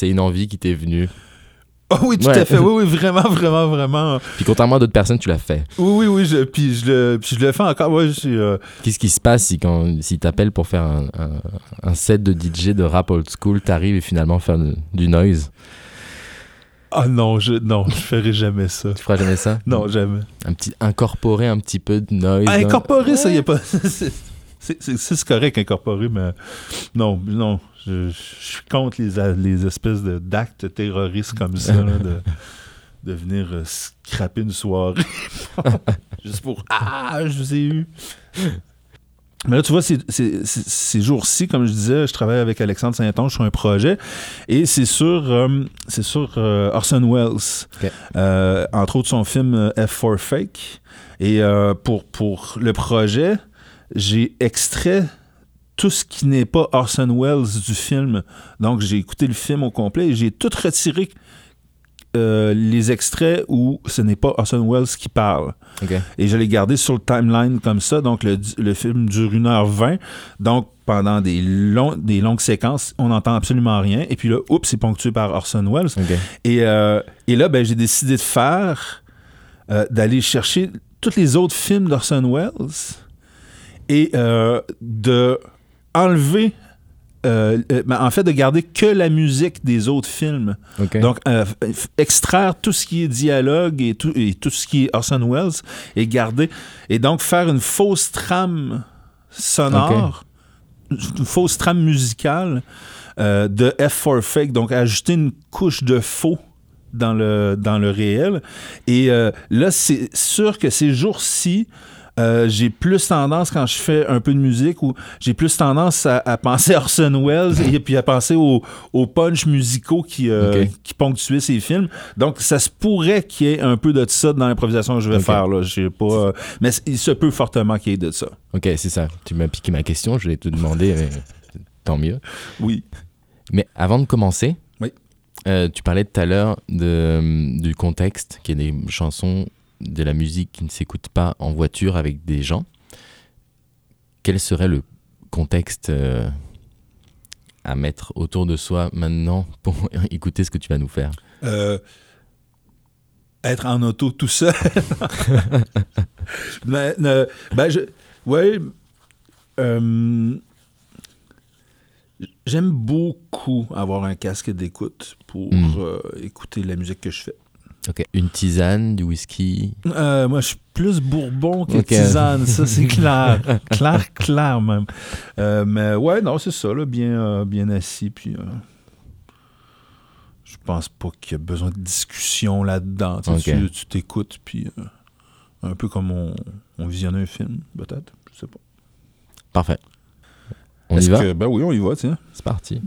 une 0.09 0.21
envie 0.21 0.47
qui 0.49 0.59
t'est 0.59 0.75
venue. 0.75 1.09
Oh 1.95 2.07
oui, 2.07 2.17
tout 2.19 2.27
Ouais. 2.29 2.39
à 2.39 2.45
fait. 2.45 2.59
Oui, 2.59 2.83
oui, 2.83 2.85
vraiment, 2.97 3.23
vraiment, 3.29 3.67
vraiment. 3.69 4.19
Puis 4.37 4.45
contrairement 4.45 4.77
à 4.77 4.79
d'autres 4.79 4.93
personnes, 4.93 5.19
tu 5.19 5.29
l'as 5.29 5.39
fait. 5.39 5.65
Oui, 5.79 6.07
oui, 6.07 6.07
oui. 6.07 6.25
Je, 6.25 6.45
puis, 6.45 6.75
je 6.75 6.87
le, 6.87 7.19
puis 7.21 7.37
je 7.39 7.45
le 7.45 7.53
fais 7.53 7.63
encore. 7.63 7.91
Ouais, 7.91 8.07
je 8.09 8.13
suis, 8.13 8.37
euh, 8.37 8.57
Qu'est-ce 8.83 8.99
qui 8.99 9.09
se 9.09 9.21
passe 9.21 9.45
si, 9.45 9.59
quand, 9.59 10.01
si 10.01 10.19
t'appelles 10.19 10.53
pour 10.53 10.67
faire 10.67 10.83
un, 10.83 11.05
un- 11.19 11.91
un 11.91 11.95
set 11.95 12.23
de 12.23 12.33
DJ 12.33 12.69
de 12.71 12.85
rap 12.85 13.11
old 13.11 13.27
school, 13.29 13.61
t'arrives 13.61 13.97
et 13.97 14.01
finalement 14.01 14.39
faire 14.39 14.59
de- 14.59 14.77
du 14.95 15.09
noise? 15.09 15.51
Ah 16.95 17.09
non, 17.09 17.39
je, 17.41 17.55
non, 17.55 17.87
je 17.89 17.95
ferai 17.95 18.33
jamais 18.35 18.69
ça. 18.69 18.93
Tu 18.93 19.03
feras 19.03 19.17
jamais 19.17 19.37
ça? 19.37 19.59
Non, 19.67 19.89
jamais. 19.89 20.21
Un 20.45 20.53
petit, 20.53 20.75
incorporer 20.81 21.49
un 21.49 21.59
petit 21.59 21.79
peu 21.79 22.01
de 22.01 22.15
noise. 22.15 22.45
Ah, 22.49 22.59
dans- 22.61 22.67
incorporer, 22.69 23.17
ça, 23.17 23.31
y 23.31 23.39
a 23.39 23.43
pas. 23.43 23.59
c'est- 24.62 25.25
correct, 25.25 25.59
incorporer, 25.59 26.09
mais 26.09 26.31
non, 26.95 27.21
non. 27.26 27.61
Je, 27.87 28.11
suis 28.11 28.62
contre 28.71 29.02
les, 29.02 29.35
les 29.37 29.66
espèces 29.66 30.02
de- 30.02 30.19
d'actes 30.21 30.73
terroristes 30.73 31.37
comme 31.37 31.57
ça, 31.57 31.75
là, 31.75 31.99
de, 31.99 32.21
de 33.02 33.12
venir 33.12 33.49
euh, 33.52 33.62
scraper 33.64 34.42
une 34.42 34.52
soirée. 34.52 35.02
Juste 36.25 36.42
pour 36.42 36.64
Ah, 36.71 37.21
je 37.26 37.37
vous 37.37 37.54
ai 37.54 37.62
eu. 37.64 37.87
Mais 39.49 39.57
là, 39.57 39.62
tu 39.62 39.73
vois, 39.73 39.83
ces 39.83 41.00
jours-ci, 41.00 41.49
comme 41.49 41.66
je 41.66 41.73
disais, 41.73 42.07
je 42.07 42.12
travaille 42.12 42.38
avec 42.38 42.61
Alexandre 42.61 42.95
Saint-Onge 42.95 43.33
sur 43.33 43.42
un 43.42 43.50
projet 43.50 43.99
et 44.47 44.66
c'est 44.66 44.85
sur, 44.85 45.33
euh, 45.33 45.64
c'est 45.88 46.04
sur 46.04 46.35
euh, 46.37 46.71
Orson 46.73 47.00
Welles. 47.12 47.90
Euh, 48.14 48.64
entre 48.73 48.95
autres, 48.97 49.09
son 49.09 49.25
film 49.25 49.54
euh, 49.54 49.87
F 49.88 49.90
for 49.90 50.16
Fake. 50.21 50.81
Et 51.19 51.40
pour, 51.85 52.02
pour 52.04 52.57
le 52.61 52.73
projet, 52.73 53.37
j'ai 53.95 54.37
extrait 54.41 55.05
tout 55.77 55.91
ce 55.91 56.05
qui 56.05 56.27
n'est 56.27 56.45
pas 56.45 56.69
Orson 56.73 57.09
Welles 57.09 57.61
du 57.67 57.75
film. 57.75 58.23
Donc, 58.61 58.81
j'ai 58.81 58.99
écouté 58.99 59.27
le 59.27 59.35
film 59.35 59.63
au 59.63 59.71
complet 59.71 60.09
et 60.09 60.15
j'ai 60.15 60.31
tout 60.31 60.51
retiré 60.63 61.09
euh, 62.15 62.53
les 62.53 62.93
extraits 62.93 63.45
où 63.49 63.81
ce 63.87 64.03
n'est 64.03 64.17
pas 64.17 64.35
Orson 64.37 64.71
Welles 64.71 64.87
qui 64.87 65.09
parle. 65.09 65.55
Et 66.19 66.29
je 66.29 66.37
l'ai 66.37 66.47
gardé 66.47 66.77
sur 66.77 66.95
le 66.95 67.01
timeline 67.01 67.59
comme 67.59 67.81
ça. 67.81 68.01
Donc, 68.01 68.23
le, 68.23 68.39
le 68.59 68.75
film 68.75 69.09
dure 69.09 69.33
1h20. 69.33 69.99
Donc, 70.39 70.69
pendant 70.85 71.21
des, 71.21 71.41
longs, 71.41 71.97
des 71.97 72.21
longues 72.21 72.41
séquences, 72.41 72.95
on 72.99 73.09
n'entend 73.09 73.35
absolument 73.35 73.81
rien. 73.81 74.05
Et 74.11 74.17
puis 74.17 74.29
là, 74.29 74.39
oups, 74.51 74.69
c'est 74.69 74.77
ponctué 74.77 75.11
par 75.11 75.33
Orson 75.33 75.65
Welles. 75.73 75.89
Et, 76.45 76.63
euh, 76.63 77.01
et 77.27 77.37
là, 77.37 77.49
ben, 77.49 77.65
j'ai 77.65 77.75
décidé 77.75 78.17
de 78.17 78.21
faire, 78.21 79.03
euh, 79.71 79.87
d'aller 79.91 80.21
chercher 80.21 80.71
tous 81.01 81.17
les 81.17 81.37
autres 81.37 81.55
films 81.55 81.89
d'Orson 81.89 82.23
Welles 82.31 82.71
et 83.93 84.11
euh, 84.15 84.63
de 84.81 85.39
enlever, 85.95 86.55
euh, 87.27 87.59
euh, 87.71 87.83
ben, 87.85 88.01
en 88.01 88.11
fait, 88.11 88.25
de 88.25 88.33
garder 88.33 88.63
que 88.63 88.87
la 88.87 89.11
musique 89.11 89.63
des 89.65 89.89
autres 89.89 90.09
films. 90.09 90.57
Donc, 90.95 91.19
euh, 91.29 91.45
extraire 91.99 92.55
tout 92.55 92.73
ce 92.73 92.87
qui 92.87 93.03
est 93.03 93.09
dialogue 93.09 93.83
et 93.83 93.95
tout, 93.95 94.13
et 94.17 94.33
tout 94.33 94.49
ce 94.49 94.67
qui 94.67 94.85
est 94.85 94.91
Orson 94.95 95.21
Welles 95.31 95.61
et 95.95 96.07
garder. 96.07 96.49
Et 96.89 96.99
donc, 96.99 97.21
faire 97.21 97.51
une 97.51 97.61
fausse 97.61 98.11
trame 98.11 98.85
sonore, 99.31 100.25
une 100.91 101.27
fausse 101.27 101.59
trame 101.59 101.83
musicale 101.83 102.63
de 103.19 103.75
F 103.79 103.93
for 103.93 104.23
Fake. 104.23 104.53
Donc, 104.53 104.73
ajouter 104.73 105.13
une 105.13 105.33
couche 105.51 105.85
de 105.85 106.01
faux 106.01 106.39
dans 106.95 107.13
le, 107.13 107.57
dans 107.59 107.79
le 107.79 107.91
réel. 107.91 108.41
Et 108.87 109.09
là, 109.51 109.71
c'est 109.71 110.09
sûr 110.17 110.59
que 110.59 110.71
ces 110.71 110.95
jours-ci, 110.95 111.69
euh, 112.19 112.47
j'ai 112.49 112.69
plus 112.69 113.09
tendance, 113.09 113.50
quand 113.50 113.64
je 113.64 113.78
fais 113.78 114.07
un 114.07 114.21
peu 114.21 114.35
de 114.35 114.38
musique, 114.38 114.83
ou 114.83 114.95
j'ai 115.19 115.33
plus 115.33 115.57
tendance 115.57 116.04
à, 116.04 116.19
à 116.26 116.37
penser 116.37 116.75
à 116.75 116.78
Orson 116.78 117.25
Welles 117.26 117.75
et 117.75 117.81
puis 117.81 117.97
à 117.97 118.02
penser 118.02 118.35
aux, 118.35 118.62
aux 118.92 119.07
punch 119.07 119.47
musicaux 119.47 120.02
qui, 120.02 120.28
euh, 120.28 120.66
qui 120.83 120.92
ponctuaient 120.92 121.40
ces 121.40 121.59
films. 121.61 121.88
Donc, 122.19 122.40
ça 122.40 122.59
se 122.59 122.69
pourrait 122.69 123.23
qu'il 123.23 123.47
y 123.47 123.50
ait 123.54 123.61
un 123.61 123.76
peu 123.78 123.92
de 123.95 124.04
ça 124.09 124.33
dans 124.35 124.47
l'improvisation 124.47 124.95
que 124.97 125.00
je 125.00 125.11
vais 125.11 125.21
faire. 125.21 125.49
Là. 125.49 125.62
J'ai 125.62 125.88
pas, 125.88 126.04
euh, 126.04 126.33
mais 126.61 126.71
il 126.87 126.99
se 126.99 127.11
peut 127.12 127.31
fortement 127.31 127.78
qu'il 127.78 127.92
y 127.92 127.95
ait 127.95 127.99
de 127.99 128.11
ça. 128.11 128.26
Ok, 128.52 128.69
c'est 128.76 128.90
ça. 128.90 129.09
Tu 129.25 129.35
m'as 129.35 129.49
piqué 129.49 129.73
ma 129.73 129.83
question, 129.83 130.19
je 130.19 130.28
vais 130.28 130.37
te 130.37 130.49
demander, 130.50 130.95
mais 130.95 131.09
tant 131.85 131.97
mieux. 131.97 132.21
Oui. 132.61 132.85
Mais 133.52 133.66
avant 133.75 133.99
de 133.99 134.04
commencer, 134.04 134.57
Oui. 134.81 134.92
tu 135.47 135.83
parlais 135.83 136.04
tout 136.04 136.21
à 136.21 136.26
l'heure 136.26 136.61
de, 136.69 137.59
du 137.61 137.75
contexte, 137.75 138.40
qu'il 138.42 138.61
y 138.61 138.69
a 138.69 138.71
des 138.71 138.78
chansons, 138.88 139.47
de 139.83 140.03
la 140.03 140.15
musique 140.15 140.51
qui 140.53 140.65
ne 140.65 140.69
s'écoute 140.71 141.09
pas 141.09 141.35
en 141.39 141.53
voiture 141.53 141.97
avec 141.97 142.25
des 142.25 142.43
gens. 142.43 142.65
Quel 144.23 144.39
serait 144.41 144.69
le 144.69 144.83
contexte 145.31 145.91
euh, 145.91 146.29
à 147.65 147.75
mettre 147.75 148.12
autour 148.17 148.47
de 148.47 148.57
soi 148.57 148.91
maintenant 148.93 149.47
pour 149.62 149.89
écouter 150.11 150.45
ce 150.45 150.51
que 150.51 150.59
tu 150.59 150.69
vas 150.69 150.79
nous 150.79 150.89
faire? 150.89 151.11
Euh, 151.43 151.79
être 153.45 153.67
en 153.67 153.83
auto 153.83 154.11
tout 154.12 154.29
seul. 154.29 154.55
Mais, 156.67 156.95
euh, 157.05 157.27
ben, 157.57 157.69
je, 157.69 157.81
ouais, 158.27 158.59
euh, 159.59 160.37
j'aime 162.47 162.71
beaucoup 162.71 163.67
avoir 163.75 164.05
un 164.05 164.15
casque 164.15 164.51
d'écoute 164.51 165.17
pour 165.27 165.53
Mm. 165.53 165.75
euh, 165.79 165.99
écouter 166.23 166.62
la 166.62 166.77
musique 166.77 167.01
que 167.01 167.11
je 167.11 167.23
fais. 167.23 167.35
Ok. 167.89 168.05
Une 168.12 168.29
tisane, 168.31 168.95
du 168.95 169.03
whisky 169.03 169.75
Euh, 169.87 170.29
moi, 170.29 170.41
je 170.41 170.49
suis 170.49 170.61
plus 170.73 171.01
bourbon 171.01 171.65
que 171.67 171.79
tisane, 171.81 172.47
ça 172.47 172.64
c'est 172.66 172.87
clair. 172.87 173.40
clair, 173.71 174.12
clair 174.14 174.61
même. 174.61 174.85
Euh, 175.38 175.64
mais 175.64 175.95
ouais, 175.97 176.21
non, 176.23 176.38
c'est 176.38 176.53
ça, 176.53 176.73
là, 176.73 176.85
bien, 176.85 177.11
euh, 177.21 177.45
bien 177.45 177.68
assis, 177.71 178.11
puis 178.11 178.37
je 180.45 180.57
pense 180.64 180.88
pas 180.88 181.09
qu'il 181.21 181.33
y 181.33 181.35
a 181.37 181.38
besoin 181.38 181.71
de 181.71 181.79
discussion 181.79 182.62
là-dedans. 182.62 183.21
Tu 183.21 183.87
t'écoutes, 183.88 184.38
puis 184.45 184.68
un 185.62 185.75
peu 185.75 185.88
comme 185.88 186.11
on, 186.11 186.35
on 186.79 186.87
visionne 186.87 187.16
un 187.16 187.27
film, 187.27 187.61
peut-être, 187.77 188.12
je 188.33 188.40
sais 188.40 188.47
pas. 188.47 188.61
Parfait. 189.53 189.79
On 190.88 190.99
y 190.99 191.09
va? 191.09 191.21
que- 191.21 191.33
ben 191.33 191.47
oui, 191.47 191.62
on 191.62 191.73
y 191.73 191.79
va, 191.79 191.97
tiens. 191.97 192.18
C'est 192.33 192.45
parti. 192.45 192.81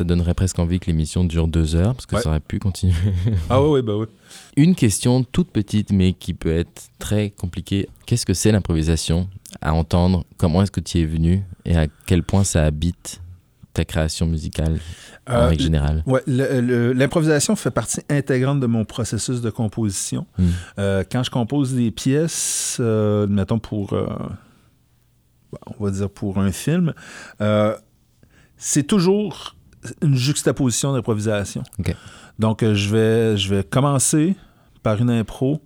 Ça 0.00 0.04
donnerait 0.04 0.32
presque 0.32 0.58
envie 0.58 0.80
que 0.80 0.86
l'émission 0.86 1.24
dure 1.24 1.46
deux 1.46 1.74
heures, 1.76 1.94
parce 1.94 2.06
que 2.06 2.16
Ouais. 2.16 2.22
ça 2.22 2.30
aurait 2.30 2.40
pu 2.40 2.58
continuer. 2.58 2.94
Ah 3.50 3.60
oui, 3.62 3.68
oui, 3.74 3.82
bah 3.82 3.96
oui. 3.98 4.06
Une 4.56 4.74
question 4.74 5.24
toute 5.24 5.50
petite, 5.50 5.92
mais 5.92 6.14
qui 6.14 6.32
peut 6.32 6.52
être 6.56 6.88
très 6.98 7.28
compliquée. 7.28 7.86
Qu'est-ce 8.06 8.24
que 8.24 8.32
c'est 8.32 8.50
l'improvisation 8.50 9.28
à 9.60 9.74
entendre? 9.74 10.24
Comment 10.38 10.62
est-ce 10.62 10.70
que 10.70 10.80
tu 10.80 10.98
y 10.98 11.02
es 11.02 11.04
venu? 11.04 11.42
Et 11.66 11.76
à 11.76 11.86
quel 12.06 12.22
point 12.22 12.44
ça 12.44 12.64
habite 12.64 13.20
ta 13.74 13.84
création 13.84 14.26
musicale 14.26 14.78
en 15.28 15.32
Euh, 15.34 15.48
règle 15.48 15.62
générale? 15.64 16.02
Ouais, 16.06 16.22
le- 16.26 16.62
le- 16.62 16.92
l'improvisation 16.94 17.54
fait 17.56 17.70
partie 17.70 18.00
intégrante 18.08 18.58
de 18.60 18.66
mon 18.66 18.86
processus 18.86 19.42
de 19.42 19.50
composition. 19.50 20.26
Mm. 20.38 20.44
Euh, 20.78 21.04
quand 21.12 21.22
je 21.24 21.30
compose 21.30 21.74
des 21.74 21.90
pièces, 21.90 22.78
euh, 22.80 23.26
mettons 23.26 23.58
pour, 23.58 23.92
euh, 23.92 24.06
on 25.78 25.84
va 25.84 25.90
dire 25.90 26.08
pour 26.08 26.38
un 26.38 26.52
film, 26.52 26.94
c'est 28.56 28.86
toujours 28.86 29.56
une 30.02 30.16
juxtaposition 30.16 30.92
d'improvisation. 30.92 31.62
Donc, 32.38 32.62
euh, 32.62 32.74
je 32.74 32.88
vais, 32.90 33.36
je 33.36 33.54
vais 33.54 33.62
commencer 33.64 34.34
par 34.82 35.00
une 35.00 35.10
impro, 35.10 35.60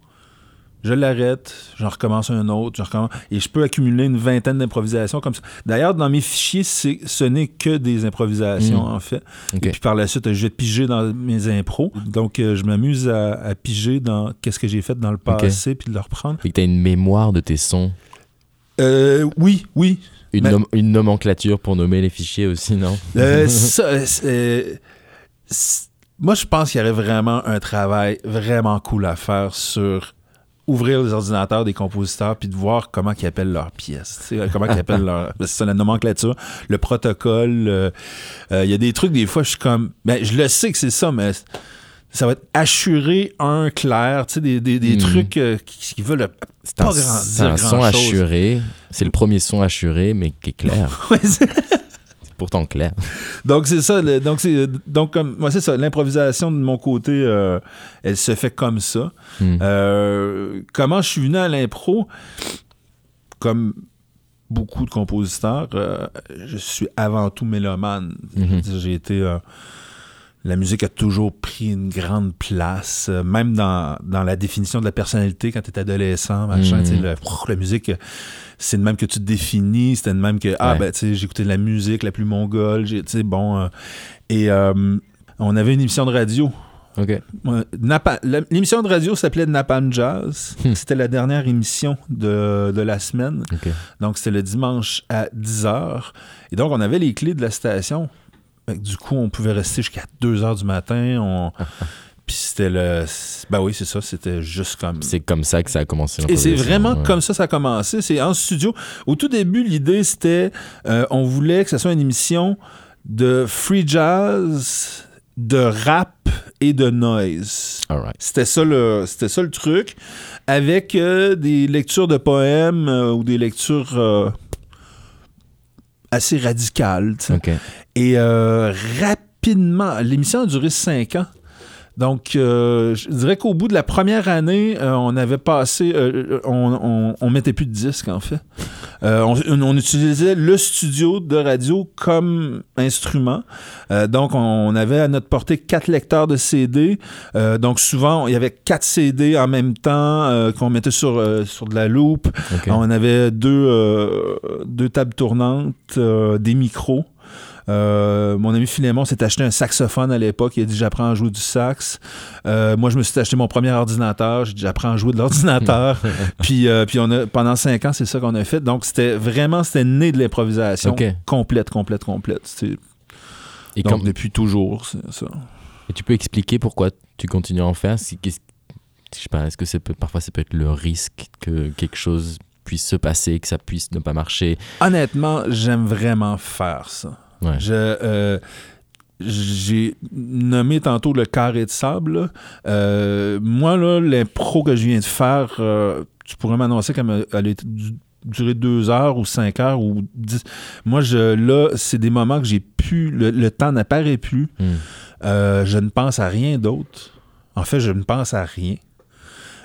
je 0.82 0.92
l'arrête, 0.92 1.54
j'en 1.78 1.88
recommence 1.88 2.30
un 2.30 2.48
autre, 2.48 2.76
je 2.76 2.82
recommence, 2.82 3.10
et 3.30 3.40
je 3.40 3.48
peux 3.48 3.62
accumuler 3.62 4.04
une 4.04 4.16
vingtaine 4.18 4.58
d'improvisations 4.58 5.20
comme 5.20 5.32
ça. 5.34 5.40
D'ailleurs, 5.64 5.94
dans 5.94 6.10
mes 6.10 6.20
fichiers, 6.20 6.62
ce 6.62 7.24
n'est 7.24 7.46
que 7.48 7.76
des 7.78 8.04
improvisations, 8.04 8.82
Mm. 8.88 8.92
en 8.94 9.00
fait. 9.00 9.22
Et 9.54 9.70
puis 9.70 9.80
par 9.80 9.94
la 9.94 10.06
suite, 10.06 10.30
je 10.32 10.42
vais 10.42 10.50
piger 10.50 10.86
dans 10.86 11.14
mes 11.14 11.48
impros. 11.48 11.90
Donc, 12.06 12.38
euh, 12.38 12.54
je 12.54 12.64
m'amuse 12.64 13.08
à, 13.08 13.32
à 13.32 13.54
piger 13.54 13.98
dans 14.00 14.32
qu'est-ce 14.42 14.58
que 14.58 14.68
j'ai 14.68 14.82
fait 14.82 14.98
dans 14.98 15.10
le 15.12 15.16
passé, 15.18 15.74
puis 15.74 15.88
de 15.88 15.94
le 15.94 16.00
reprendre. 16.00 16.38
Fait 16.40 16.50
que 16.50 16.54
tu 16.54 16.60
as 16.60 16.64
une 16.64 16.80
mémoire 16.80 17.32
de 17.32 17.40
tes 17.40 17.56
sons, 17.56 17.92
Euh, 18.80 19.28
oui, 19.38 19.64
oui. 19.76 20.00
Une, 20.38 20.44
Mais- 20.44 20.50
nom- 20.50 20.66
une 20.72 20.92
nomenclature 20.92 21.58
pour 21.58 21.76
nommer 21.76 22.00
les 22.00 22.10
fichiers 22.10 22.46
aussi, 22.46 22.74
non? 22.76 22.96
Euh, 23.16 23.46
ça, 23.48 23.82
euh, 23.84 24.74
c'est- 25.46 25.88
moi, 26.18 26.34
je 26.34 26.44
pense 26.46 26.70
qu'il 26.72 26.80
y 26.80 26.82
aurait 26.84 26.92
vraiment 26.92 27.44
un 27.46 27.58
travail 27.60 28.18
vraiment 28.24 28.78
cool 28.80 29.06
à 29.06 29.16
faire 29.16 29.54
sur 29.54 30.14
ouvrir 30.66 31.02
les 31.02 31.12
ordinateurs 31.12 31.64
des 31.64 31.74
compositeurs 31.74 32.36
puis 32.36 32.48
de 32.48 32.54
voir 32.56 32.90
comment 32.90 33.12
ils 33.20 33.26
appellent 33.26 33.52
leurs 33.52 33.70
pièces, 33.72 34.32
comment 34.50 34.64
ils 34.64 34.78
appellent 34.78 35.04
leur 35.04 35.32
c'est 35.40 35.46
ça 35.48 35.64
la 35.66 35.74
nomenclature, 35.74 36.34
le 36.68 36.78
protocole. 36.78 37.66
euh, 37.68 37.90
euh, 38.50 38.64
Il 38.64 38.70
y 38.70 38.74
a 38.74 38.78
des 38.78 38.94
trucs 38.94 39.12
des 39.12 39.26
fois 39.26 39.42
je 39.42 39.50
suis 39.50 39.58
comme 39.58 39.90
ben 40.06 40.24
je 40.24 40.34
le 40.38 40.48
sais 40.48 40.72
que 40.72 40.78
c'est 40.78 40.88
ça 40.88 41.12
mais 41.12 41.32
ça 42.14 42.26
va 42.26 42.32
être 42.32 42.46
assuré 42.54 43.34
un 43.38 43.68
clair, 43.70 44.24
tu 44.26 44.34
sais 44.34 44.40
des, 44.40 44.60
des, 44.60 44.78
des 44.78 44.94
Mhm. 44.94 44.98
trucs 44.98 45.36
euh, 45.36 45.58
qui, 45.66 45.94
qui 45.96 46.00
veulent 46.02 46.28
C'est 46.62 46.76
pas 46.76 46.84
un, 46.84 46.86
grand- 46.86 47.24
dire 47.34 47.44
un 47.46 47.56
son 47.56 47.82
assuré. 47.82 48.62
C'est 48.90 49.04
le 49.04 49.10
premier 49.10 49.40
son 49.40 49.60
assuré, 49.60 50.14
mais 50.14 50.30
qui 50.30 50.50
est 50.50 50.52
clair. 50.52 51.06
Ouais, 51.10 51.18
c'est- 51.22 51.48
pourtant 52.38 52.66
clair. 52.66 52.92
Donc 53.44 53.66
c'est 53.66 53.82
ça. 53.82 54.00
le- 54.02 54.20
donc 54.20 54.40
c'est 54.40 54.66
donc 54.86 55.12
comme 55.12 55.36
moi 55.38 55.50
c'est 55.50 55.60
ça. 55.60 55.76
L'improvisation 55.76 56.50
de 56.50 56.56
mon 56.58 56.78
côté, 56.78 57.12
euh, 57.12 57.58
elle 58.02 58.16
se 58.16 58.34
fait 58.34 58.50
comme 58.50 58.80
ça. 58.80 59.12
Hmm. 59.40 59.58
Euh, 59.60 60.62
comment 60.72 61.02
je 61.02 61.08
suis 61.08 61.20
venu 61.22 61.36
à 61.36 61.48
l'impro? 61.48 62.06
Comme 63.38 63.74
beaucoup 64.50 64.84
de 64.84 64.90
compositeurs, 64.90 65.68
euh, 65.74 66.06
je 66.46 66.56
suis 66.56 66.88
avant 66.96 67.30
tout 67.30 67.44
mélomane. 67.44 68.14
Mhm. 68.36 68.60
dire, 68.60 68.78
J'ai 68.80 68.94
été 68.94 69.20
la 70.44 70.56
musique 70.56 70.82
a 70.82 70.88
toujours 70.90 71.32
pris 71.34 71.72
une 71.72 71.88
grande 71.88 72.34
place, 72.34 73.06
euh, 73.10 73.22
même 73.22 73.54
dans, 73.54 73.96
dans 74.02 74.22
la 74.24 74.36
définition 74.36 74.80
de 74.80 74.84
la 74.84 74.92
personnalité 74.92 75.52
quand 75.52 75.62
tu 75.62 75.70
es 75.70 75.78
adolescent, 75.78 76.46
machin, 76.46 76.84
sais, 76.84 76.96
le- 76.96 77.14
la 77.48 77.56
musique, 77.56 77.88
euh, 77.88 77.96
c'est 78.58 78.76
de 78.76 78.82
même 78.82 78.96
que 78.96 79.06
tu 79.06 79.18
te 79.18 79.24
définis, 79.24 79.96
c'était 79.96 80.12
de 80.12 80.18
même 80.20 80.38
que, 80.38 80.54
ah 80.58 80.72
Ouais. 80.74 80.78
ben, 80.78 80.92
tu 80.92 80.98
sais, 80.98 81.14
j'écoutais 81.14 81.44
de 81.44 81.48
la 81.48 81.56
musique 81.56 82.02
la 82.02 82.12
plus 82.12 82.24
mongole, 82.26 82.84
j'ai- 82.86 83.02
tu 83.02 83.12
sais, 83.12 83.22
bon, 83.22 83.56
euh, 83.58 83.68
et 84.28 84.50
euh, 84.50 84.96
on 85.38 85.56
avait 85.56 85.72
une 85.74 85.80
émission 85.80 86.04
de 86.04 86.12
radio. 86.12 86.52
Ok. 86.96 87.20
L'émission 88.50 88.82
de 88.82 88.88
radio 88.88 89.16
s'appelait 89.16 89.46
Napalm 89.46 89.92
Jazz. 89.92 90.56
Hmm. 90.64 90.74
C'était 90.74 90.94
la 90.94 91.08
dernière 91.08 91.48
émission 91.48 91.96
de, 92.08 92.70
de 92.74 92.80
la 92.82 92.98
semaine. 93.00 93.42
Donc, 94.00 94.16
c'était 94.18 94.30
le 94.30 94.42
dimanche 94.42 95.02
à 95.08 95.26
10h. 95.34 96.12
Et 96.52 96.56
donc, 96.56 96.70
on 96.70 96.80
avait 96.80 96.98
les 97.00 97.12
clés 97.14 97.34
de 97.34 97.42
la 97.42 97.50
station. 97.50 98.08
Que 98.66 98.72
du 98.72 98.96
coup, 98.96 99.16
on 99.16 99.28
pouvait 99.28 99.52
rester 99.52 99.82
jusqu'à 99.82 100.04
2h 100.22 100.58
du 100.58 100.64
matin. 100.64 101.18
On... 101.20 101.52
Puis 102.26 102.36
c'était 102.36 102.70
le... 102.70 103.04
Ben 103.50 103.60
oui, 103.60 103.74
c'est 103.74 103.84
ça. 103.84 104.00
C'était 104.00 104.40
juste 104.40 104.76
comme... 104.76 105.02
C'est 105.02 105.20
comme 105.20 105.44
ça 105.44 105.62
que 105.62 105.70
ça 105.70 105.80
a 105.80 105.84
commencé. 105.84 106.22
Et 106.28 106.36
c'est 106.36 106.54
vraiment 106.54 106.94
ouais. 106.94 107.02
comme 107.04 107.20
ça 107.20 107.34
que 107.34 107.36
ça 107.36 107.42
a 107.42 107.48
commencé. 107.48 108.00
C'est 108.00 108.20
en 108.22 108.32
studio. 108.32 108.74
Au 109.06 109.14
tout 109.14 109.28
début, 109.28 109.62
l'idée, 109.62 110.02
c'était... 110.04 110.50
euh, 110.86 111.04
on 111.10 111.24
voulait 111.24 111.64
que 111.64 111.70
ce 111.70 111.76
soit 111.76 111.92
une 111.92 112.00
émission 112.00 112.56
de 113.04 113.44
free 113.46 113.86
jazz, 113.86 115.04
de 115.36 115.58
rap 115.58 116.28
et 116.60 116.72
de 116.72 116.90
noise. 116.90 117.82
C'était 118.18 118.44
ça 118.44 118.64
le, 118.64 119.04
c'était 119.06 119.28
ça 119.28 119.42
le 119.42 119.50
truc, 119.50 119.96
avec 120.46 120.94
euh, 120.94 121.34
des 121.34 121.66
lectures 121.66 122.08
de 122.08 122.16
poèmes 122.16 122.88
euh, 122.88 123.12
ou 123.12 123.24
des 123.24 123.38
lectures 123.38 124.32
assez 126.10 126.38
radicales. 126.38 127.16
tu 127.18 127.26
sais. 127.26 127.34
Ok. 127.34 127.50
Et 127.94 128.18
euh, 128.18 128.72
rapidement, 129.00 130.00
l'émission 130.00 130.42
a 130.42 130.46
duré 130.46 130.70
cinq 130.70 131.16
ans. 131.16 131.26
Donc, 131.96 132.34
euh, 132.34 132.94
je 132.96 133.08
dirais 133.08 133.36
qu'au 133.36 133.54
bout 133.54 133.68
de 133.68 133.74
la 133.74 133.84
première 133.84 134.28
année, 134.28 134.76
euh, 134.80 134.94
on 134.94 135.16
avait 135.16 135.38
passé, 135.38 135.92
euh, 135.94 136.40
on, 136.44 136.78
on, 136.82 137.14
on 137.20 137.30
mettait 137.30 137.52
plus 137.52 137.66
de 137.66 137.72
disques 137.72 138.08
en 138.08 138.20
fait. 138.20 138.40
On, 139.02 139.36
on 139.48 139.76
utilisait 139.76 140.34
le 140.34 140.56
studio 140.56 141.20
de 141.20 141.36
radio 141.36 141.90
comme 141.94 142.62
instrument. 142.78 143.42
Donc, 144.08 144.34
on 144.34 144.74
avait 144.74 144.98
à 144.98 145.08
notre 145.08 145.28
portée 145.28 145.58
quatre 145.58 145.88
lecteurs 145.88 146.26
de 146.26 146.36
CD. 146.36 146.98
Donc, 147.60 147.80
souvent, 147.80 148.26
il 148.28 148.32
y 148.32 148.36
avait 148.36 148.50
quatre 148.50 148.82
CD 148.82 149.36
en 149.36 149.46
même 149.46 149.74
temps 149.74 150.50
qu'on 150.58 150.70
mettait 150.70 150.90
sur, 150.90 151.22
sur 151.44 151.66
de 151.68 151.74
la 151.74 151.86
loupe. 151.86 152.28
On 152.66 152.88
avait 152.90 153.30
deux, 153.30 154.38
deux 154.64 154.88
tables 154.88 155.12
tournantes, 155.12 155.98
des 155.98 156.54
micros. 156.54 157.04
Euh, 157.68 158.36
mon 158.36 158.52
ami 158.54 158.66
Philémon 158.66 159.04
s'est 159.04 159.22
acheté 159.22 159.42
un 159.42 159.50
saxophone 159.50 160.12
à 160.12 160.18
l'époque. 160.18 160.56
Il 160.56 160.62
a 160.64 160.66
dit 160.66 160.76
J'apprends 160.76 161.10
à 161.10 161.14
jouer 161.14 161.30
du 161.30 161.40
sax. 161.40 161.98
Euh, 162.46 162.76
moi, 162.76 162.90
je 162.90 162.98
me 162.98 163.02
suis 163.02 163.18
acheté 163.18 163.36
mon 163.36 163.48
premier 163.48 163.70
ordinateur. 163.72 164.44
J'ai 164.44 164.52
dit 164.54 164.62
J'apprends 164.62 164.90
à 164.92 164.96
jouer 164.96 165.12
de 165.12 165.18
l'ordinateur. 165.18 165.98
puis 166.42 166.68
euh, 166.68 166.84
puis 166.86 166.98
on 166.98 167.10
a, 167.10 167.26
pendant 167.26 167.56
cinq 167.56 167.84
ans, 167.86 167.92
c'est 167.92 168.04
ça 168.06 168.20
qu'on 168.20 168.34
a 168.34 168.44
fait. 168.44 168.60
Donc, 168.60 168.84
c'était 168.84 169.14
vraiment 169.16 169.62
c'était 169.64 169.84
né 169.84 170.12
de 170.12 170.18
l'improvisation 170.18 170.94
complète, 171.26 171.70
complète, 171.70 172.04
complète. 172.04 172.64
Et, 173.76 173.82
Donc, 173.82 174.04
depuis 174.04 174.30
toujours, 174.30 174.86
c'est 174.86 175.10
ça. 175.12 175.26
et 175.88 175.92
tu 175.92 176.04
peux 176.04 176.12
expliquer 176.12 176.58
pourquoi 176.58 176.90
tu 177.16 177.26
continues 177.26 177.60
à 177.62 177.66
en 177.66 177.74
faire? 177.74 177.98
Si, 177.98 178.18
qu'est-ce- 178.18 178.38
Je 179.14 179.20
sais 179.20 179.28
pas, 179.30 179.46
est-ce 179.46 179.56
que 179.56 179.64
c'est 179.64 179.80
parfois 179.80 180.20
ça 180.20 180.30
peut 180.30 180.42
être 180.42 180.52
le 180.54 180.70
risque 180.70 181.28
que 181.40 181.70
quelque 181.70 181.96
chose 181.96 182.38
puisse 182.64 182.86
se 182.86 182.96
passer, 182.96 183.40
que 183.40 183.48
ça 183.48 183.58
puisse 183.58 183.90
ne 183.92 183.98
pas 183.98 184.12
marcher? 184.12 184.58
Honnêtement, 184.80 185.42
j'aime 185.48 185.86
vraiment 185.86 186.36
faire 186.36 186.88
ça. 186.88 187.18
Ouais. 187.44 187.56
Je, 187.58 187.72
euh, 187.72 188.38
j'ai 189.20 189.94
nommé 190.12 190.80
tantôt 190.80 191.12
le 191.12 191.24
carré 191.24 191.64
de 191.64 191.70
sable. 191.70 192.12
là. 192.20 192.28
Euh, 192.66 193.38
moi, 193.42 193.76
là, 193.76 194.00
l'impro 194.00 194.62
que 194.62 194.74
je 194.76 194.86
viens 194.86 194.98
de 194.98 195.04
faire, 195.04 195.54
euh, 195.60 196.04
tu 196.24 196.36
pourrais 196.36 196.56
m'annoncer 196.56 196.92
qu'elle 196.92 197.26
elle 197.32 197.48
a 197.48 197.52
duré 198.24 198.54
deux 198.54 198.90
heures 198.90 199.18
ou 199.18 199.24
cinq 199.24 199.60
heures 199.60 199.80
ou 199.80 200.02
dix. 200.14 200.42
Moi, 200.84 201.00
je, 201.00 201.34
là, 201.34 201.68
c'est 201.76 201.98
des 201.98 202.10
moments 202.10 202.40
que 202.40 202.46
j'ai 202.46 202.60
pu. 202.60 203.10
Le, 203.10 203.30
le 203.30 203.50
temps 203.50 203.72
n'apparaît 203.72 204.16
plus. 204.16 204.48
Hmm. 204.58 204.74
Euh, 205.24 205.64
je 205.64 205.78
ne 205.78 205.88
pense 205.88 206.18
à 206.18 206.28
rien 206.28 206.58
d'autre. 206.58 207.10
En 207.54 207.64
fait, 207.64 207.80
je 207.80 207.92
ne 207.92 208.02
pense 208.02 208.34
à 208.34 208.44
rien. 208.44 208.76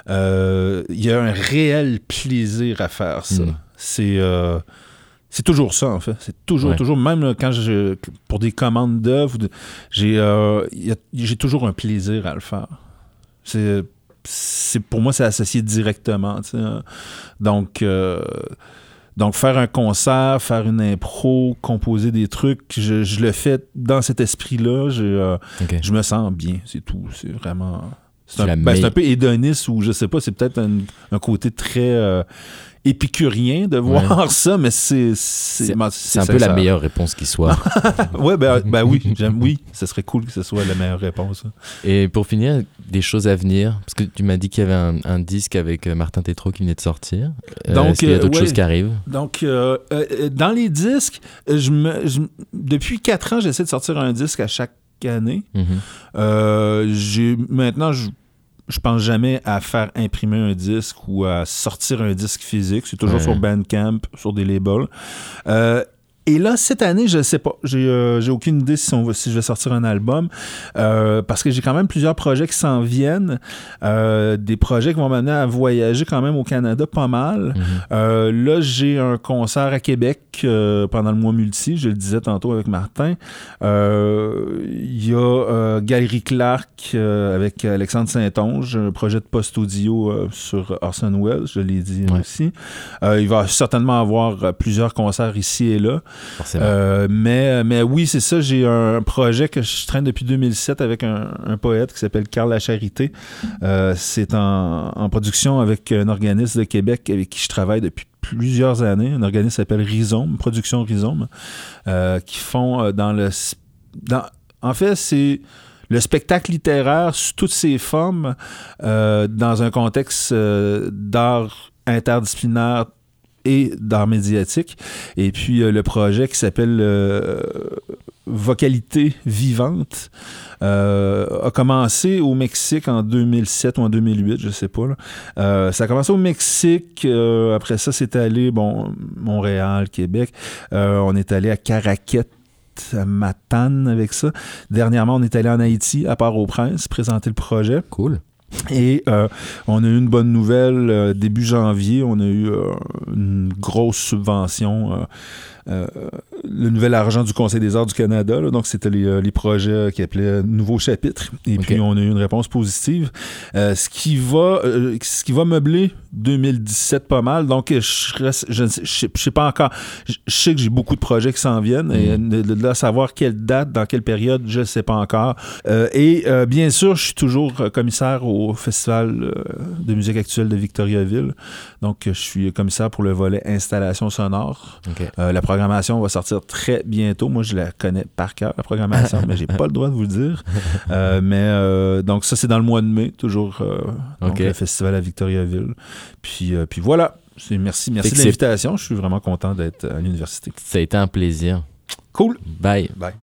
Il 0.07 0.86
y 1.05 1.11
a 1.11 1.21
un 1.21 1.32
réel 1.32 1.99
plaisir 1.99 2.82
à 2.82 2.88
faire 2.88 3.25
ça. 3.25 3.43
Mm. 3.43 3.55
C'est 3.77 4.19
c'est 5.30 5.43
toujours 5.43 5.73
ça, 5.73 5.88
en 5.89 5.99
fait. 5.99 6.15
C'est 6.19 6.45
toujours, 6.45 6.71
Ouais. 6.71 6.75
toujours, 6.75 6.97
même 6.97 7.36
quand 7.39 7.51
je. 7.51 7.95
Pour 8.27 8.39
des 8.39 8.51
commandes 8.51 9.01
d'œuvres, 9.01 9.38
j'ai 9.91 10.17
euh, 10.17 10.65
j'ai 11.13 11.36
toujours 11.36 11.67
un 11.67 11.73
plaisir 11.73 12.25
à 12.25 12.34
le 12.34 12.39
faire. 12.39 12.67
C'est. 13.43 13.84
Pour 14.89 15.01
moi, 15.01 15.13
c'est 15.13 15.23
associé 15.23 15.61
directement. 15.61 16.41
sais. 16.43 16.57
Donc. 17.39 17.82
euh, 17.82 18.21
donc, 19.17 19.36
faire 19.36 19.57
un 19.57 19.67
concert, 19.67 20.41
faire 20.41 20.65
une 20.65 20.80
impro, 20.80 21.57
composer 21.61 22.09
des 22.09 22.30
trucs, 22.30 22.61
je, 22.77 23.03
je 23.03 23.19
le 23.19 23.34
fais 23.34 23.59
dans 23.75 24.01
cet 24.01 24.21
esprit-là. 24.21 24.88
Je, 24.89 25.03
euh, 25.03 25.38
je 25.82 25.91
me 25.91 26.01
sens 26.03 26.32
bien, 26.32 26.59
c'est 26.65 26.80
tout. 26.80 27.05
C'est 27.13 27.32
vraiment. 27.34 27.82
C'est 28.25 28.43
un, 28.43 28.55
ben, 28.55 28.86
un, 28.86 28.91
peu 28.91 29.01
hédoniste 29.01 29.67
ou 29.67 29.82
je 29.82 29.91
sais 29.91 30.07
pas, 30.07 30.21
c'est 30.21 30.32
peut-être 30.32 30.59
un, 30.59 30.69
un, 31.11 31.19
côté 31.19 31.51
très 31.51 32.23
épicurien 32.86 33.67
de 33.67 33.77
voir 33.77 34.32
ça, 34.32 34.57
mais 34.57 34.71
c'est. 34.71 35.13
C'est 35.15 35.73
un 36.19 36.25
peu 36.25 36.38
la 36.38 36.53
meilleure 36.53 36.82
réponse 36.82 37.15
qui 37.15 37.25
soit. 37.25 37.57
ouais, 38.19 38.38
ben, 38.38 38.61
ben 38.65 38.84
oui, 38.84 39.01
oui, 39.39 39.59
ce 39.73 39.86
serait 39.86 40.03
cool 40.03 40.25
que 40.25 40.32
ce 40.32 40.43
soit 40.43 40.65
la 40.65 40.75
meilleure 40.75 40.99
réponse. 40.99 41.43
Et 41.84 42.07
pour 42.07 42.27
finir, 42.27 42.61
des 42.89 43.01
choses 43.01 43.27
à 43.27 43.36
venir, 43.36 43.80
parce 43.86 43.93
que 43.93 44.03
tu 44.03 44.23
m'as 44.23 44.38
dit 44.38 44.49
qu'il 44.49 44.63
y 44.63 44.67
avait 44.67 44.99
un, 45.03 45.19
disque 45.19 45.55
avec 45.55 45.86
euh, 45.86 45.95
Martin 45.95 46.21
Tétrault 46.21 46.51
qui 46.51 46.63
venait 46.63 46.75
de 46.75 46.82
sortir. 46.82 47.32
Euh, 47.67 47.73
donc, 47.73 47.88
Est-ce 47.88 47.99
qu'il 47.99 48.09
y 48.09 48.13
a 48.13 48.19
d'autres 48.19 48.39
choses 48.39 48.53
qui 48.53 48.61
arrivent? 48.61 48.93
Donc, 49.07 49.43
euh, 49.43 49.77
dans 50.32 50.51
les 50.51 50.69
disques, 50.69 51.21
je 51.47 51.71
me, 51.71 52.03
depuis 52.53 52.99
quatre 52.99 53.34
ans, 53.34 53.39
j'essaie 53.39 53.63
de 53.63 53.69
sortir 53.69 53.97
un 53.97 54.13
disque 54.13 54.39
à 54.39 54.47
chaque 54.47 54.71
année. 55.05 55.43
Mm-hmm. 55.55 56.93
j'ai 56.93 57.38
maintenant 57.47 57.93
je 57.93 58.09
je 58.70 58.80
pense 58.80 59.01
jamais 59.01 59.41
à 59.45 59.59
faire 59.59 59.91
imprimer 59.95 60.38
un 60.38 60.53
disque 60.53 61.07
ou 61.07 61.26
à 61.26 61.45
sortir 61.45 62.01
un 62.01 62.13
disque 62.13 62.41
physique. 62.41 62.86
C'est 62.88 62.97
toujours 62.97 63.20
sur 63.20 63.36
Bandcamp, 63.36 63.99
sur 64.15 64.32
des 64.32 64.45
labels. 64.45 64.88
Euh, 65.47 65.84
et 66.30 66.38
là, 66.38 66.57
cette 66.57 66.84
année, 66.84 67.07
je 67.07 67.17
ne 67.17 67.23
sais 67.23 67.39
pas. 67.39 67.53
J'ai 67.63 67.88
euh, 67.88 68.21
aucune 68.30 68.61
idée 68.61 68.77
si, 68.77 68.93
on 68.93 69.11
si 69.13 69.32
je 69.32 69.36
vais 69.36 69.41
sortir 69.41 69.73
un 69.73 69.84
album. 69.84 70.30
Euh, 70.77 71.23
parce 71.23 71.41
que 71.41 71.49
j'ai 71.49 71.61
quand 71.61 71.73
même 71.73 71.88
plusieurs 71.88 72.13
projets 72.13 72.45
qui 72.45 72.53
s'en 72.53 72.82
viennent. 72.82 73.39
Euh, 73.84 74.38
des 74.38 74.55
projets 74.55 74.93
qui 74.93 74.99
vont 74.99 75.09
m'amener 75.09 75.32
à 75.32 75.47
voyager 75.47 76.05
quand 76.05 76.21
même 76.21 76.36
au 76.36 76.43
Canada 76.43 76.86
pas 76.86 77.07
mal. 77.07 77.55
Mhm. 77.55 78.45
là, 78.45 78.61
j'ai 78.61 78.99
un 78.99 79.17
concert 79.17 79.73
à 79.73 79.80
Québec 79.80 80.45
pendant 80.91 81.11
le 81.11 81.17
mois 81.17 81.34
multi. 81.34 81.77
Je 81.77 81.89
le 81.89 81.95
disais 81.95 82.21
tantôt 82.21 82.51
avec 82.51 82.67
Martin. 82.67 83.15
Il 83.61 85.05
y 85.05 85.13
a 85.15 85.80
Galerie 85.82 86.21
Clark 86.21 86.95
avec 86.95 87.65
Alexandre 87.65 88.09
Saint-Onge, 88.09 88.77
un 88.77 88.91
projet 88.91 89.19
de 89.19 89.25
post-audio 89.25 90.30
sur 90.32 90.77
Orson 90.82 91.19
Welles. 91.23 91.47
Je 91.47 91.59
l'ai 91.59 91.80
dit 91.80 92.05
aussi. 92.19 92.51
il 93.01 93.27
va 93.27 93.47
certainement 93.47 93.99
avoir 93.99 94.53
plusieurs 94.53 94.93
concerts 94.93 95.36
ici 95.36 95.67
et 95.67 95.80
là. 95.80 96.01
Euh, 96.55 97.07
mais, 97.09 97.63
mais 97.63 97.82
oui, 97.82 98.07
c'est 98.07 98.20
ça. 98.20 98.41
J'ai 98.41 98.65
un 98.65 99.01
projet 99.01 99.49
que 99.49 99.61
je 99.61 99.86
traîne 99.86 100.03
depuis 100.03 100.26
2007 100.26 100.82
avec 100.82 101.03
un, 101.03 101.57
poète 101.61 101.93
qui 101.93 101.99
s'appelle 101.99 102.28
Carl 102.28 102.49
La 102.49 102.59
Charité. 102.59 103.11
Euh, 103.63 103.93
c'est 103.95 104.34
en, 104.34 105.09
production 105.09 105.59
avec 105.59 105.91
un 105.91 106.07
organisme 106.07 106.59
de 106.59 106.63
Québec 106.65 107.09
avec 107.09 107.30
qui 107.30 107.39
je 107.41 107.47
travaille 107.47 107.82
depuis 107.82 108.05
plusieurs 108.22 108.84
années. 108.84 109.11
Un 109.11 109.24
organisme 109.24 109.55
s'appelle 109.55 109.82
Rhizome, 109.82 110.38
Production 110.38 110.84
Rhizome, 110.84 111.28
euh, 111.88 112.20
qui 112.20 112.38
font 112.38 112.91
dans 112.91 113.13
le. 113.13 113.30
en 114.61 114.74
fait, 114.74 114.95
c'est 114.95 115.41
le 115.89 115.99
spectacle 115.99 116.51
littéraire 116.51 117.15
sous 117.15 117.34
toutes 117.34 117.53
ses 117.53 117.78
formes 117.78 118.36
dans 118.82 119.63
un 119.63 119.72
contexte 119.72 120.34
d'art 120.34 121.72
interdisciplinaire 121.88 122.86
et 123.50 123.72
d'art 123.80 124.08
médiatique. 124.08 124.78
Et 125.18 125.32
puis 125.32 125.62
euh, 125.62 125.72
le 125.72 125.82
projet 125.82 126.28
qui 126.28 126.38
s'appelle 126.38 126.78
euh, 126.80 127.41
Vocalité 128.28 129.16
vivante 129.26 130.12
euh, 130.62 131.26
a 131.41 131.50
commencé 131.50 132.20
au 132.20 132.36
Mexique 132.36 132.88
en 132.88 133.02
2007 133.02 133.80
ou 133.80 133.82
en 133.82 133.89
2008, 133.89 134.39
je 134.39 134.50
sais 134.50 134.68
pas. 134.68 134.95
ça 135.72 135.84
a 135.84 135.88
commencé 135.88 136.12
au 136.12 136.18
Mexique. 136.18 137.08
après 137.56 137.80
ça, 137.80 137.91
c'est 137.91 138.16
allé, 138.16 138.52
bon, 138.52 138.93
Montréal, 139.18 139.89
Québec. 139.89 140.32
on 140.72 141.16
est 141.16 141.32
allé 141.32 141.50
à 141.50 141.58
Caraquette 141.58 142.30
à 142.93 143.04
Matane 143.04 143.88
avec 143.88 144.14
ça. 144.14 144.32
Dernièrement, 144.70 145.16
on 145.16 145.24
est 145.24 145.36
allé 145.36 145.50
en 145.50 145.60
Haïti, 145.60 146.06
à 146.08 146.16
Port-au-Prince, 146.16 146.88
présenter 146.88 147.30
le 147.30 147.34
projet. 147.34 147.82
Cool. 147.89 148.20
Et 148.72 149.04
euh, 149.08 149.28
on 149.68 149.84
a 149.84 149.88
eu 149.88 149.97
une 149.97 150.08
bonne 150.08 150.32
nouvelle 150.32 150.89
euh, 150.89 151.14
début 151.14 151.43
janvier. 151.43 152.04
On 152.04 152.20
a 152.20 152.26
eu 152.26 152.50
euh, 152.50 152.74
une 153.14 153.54
grosse 153.58 153.97
subvention 153.97 155.08
le 156.43 156.69
nouvel 156.69 156.93
argent 156.93 157.23
du 157.23 157.33
Conseil 157.33 157.59
des 157.59 157.75
arts 157.75 157.85
du 157.85 157.93
Canada. 157.93 158.41
donc, 158.51 158.67
c'était 158.67 158.89
les, 158.89 159.05
euh, 159.05 159.21
projets 159.33 159.91
qui 159.93 160.01
appelaient 160.01 160.41
Nouveau 160.43 160.79
chapitre. 160.79 161.31
Et 161.45 161.57
puis, 161.57 161.79
on 161.79 161.95
a 161.95 161.99
eu 161.99 162.09
une 162.09 162.17
réponse 162.17 162.47
positive. 162.47 163.11
Euh, 163.55 163.75
ce, 163.75 163.89
qui 163.89 164.17
va, 164.17 164.61
ce 165.01 165.23
qui 165.23 165.31
va 165.31 165.45
meubler 165.45 165.91
2017 166.13 167.07
pas 167.07 167.21
mal. 167.21 167.45
Donc, 167.47 167.71
je 167.71 167.79
je, 167.79 168.65
sais 169.15 169.31
pas 169.31 169.47
encore. 169.47 169.69
Je, 170.05 170.15
sais 170.27 170.53
que 170.55 170.61
j'ai 170.61 170.69
beaucoup 170.69 170.95
de 170.95 170.99
projets 170.99 171.31
qui 171.31 171.39
s'en 171.39 171.61
viennent. 171.61 171.91
Et 171.91 172.17
mm. 172.17 172.41
de, 172.41 172.63
là, 172.63 172.73
savoir 172.73 173.13
quelle 173.13 173.45
date, 173.45 173.71
dans 173.71 173.85
quelle 173.85 174.01
période, 174.01 174.43
je 174.47 174.61
ne 174.61 174.65
sais 174.65 174.83
pas 174.83 174.95
encore. 174.95 175.35
et 175.93 176.25
bien 176.47 176.69
sûr, 176.69 176.95
je 176.95 177.05
suis 177.05 177.13
toujours 177.13 177.53
commissaire 177.71 178.25
au 178.25 178.53
Festival 178.53 179.33
de 179.79 179.93
musique 179.93 180.17
actuelle 180.17 180.49
de 180.49 180.55
Victoriaville. 180.55 181.33
Donc, 181.81 182.01
je 182.05 182.11
suis 182.11 182.51
commissaire 182.51 182.89
pour 182.89 183.03
le 183.03 183.11
volet 183.11 183.41
installation 183.45 184.09
sonore. 184.09 184.81
la 185.17 185.41
programmation 185.41 185.99
va 186.01 186.09
sortir 186.09 186.28
très 186.47 186.84
bientôt. 186.86 187.30
Moi, 187.30 187.43
je 187.43 187.55
la 187.55 187.71
connais 187.71 188.05
par 188.15 188.36
cœur, 188.36 188.53
la 188.57 188.63
programmation, 188.63 189.21
mais 189.27 189.38
j'ai 189.38 189.47
pas 189.47 189.67
le 189.67 189.71
droit 189.71 189.89
de 189.89 189.93
vous 189.93 190.01
le 190.01 190.07
dire. 190.07 190.43
Euh, 190.91 191.21
mais 191.21 191.36
euh, 191.38 192.01
donc, 192.01 192.25
ça, 192.25 192.36
c'est 192.36 192.47
dans 192.47 192.57
le 192.57 192.63
mois 192.63 192.82
de 192.82 192.88
mai, 192.88 193.11
toujours 193.11 193.59
euh, 193.61 193.80
le 194.21 194.53
festival 194.53 194.95
à 194.95 194.99
Victoriaville. 194.99 195.73
Puis, 196.21 196.53
puis 196.69 196.82
voilà. 196.82 197.15
Merci, 197.51 197.91
merci 197.91 198.13
de 198.13 198.17
l'invitation. 198.17 198.75
Je 198.75 198.86
suis 198.86 198.95
vraiment 198.95 199.19
content 199.19 199.53
d'être 199.53 199.86
à 199.86 199.99
l'université. 199.99 200.51
Ça 200.57 200.80
a 200.80 200.82
été 200.82 200.97
un 200.97 201.07
plaisir. 201.07 201.63
Cool. 202.11 202.38
Bye. 202.59 202.89
Bye. 202.95 203.13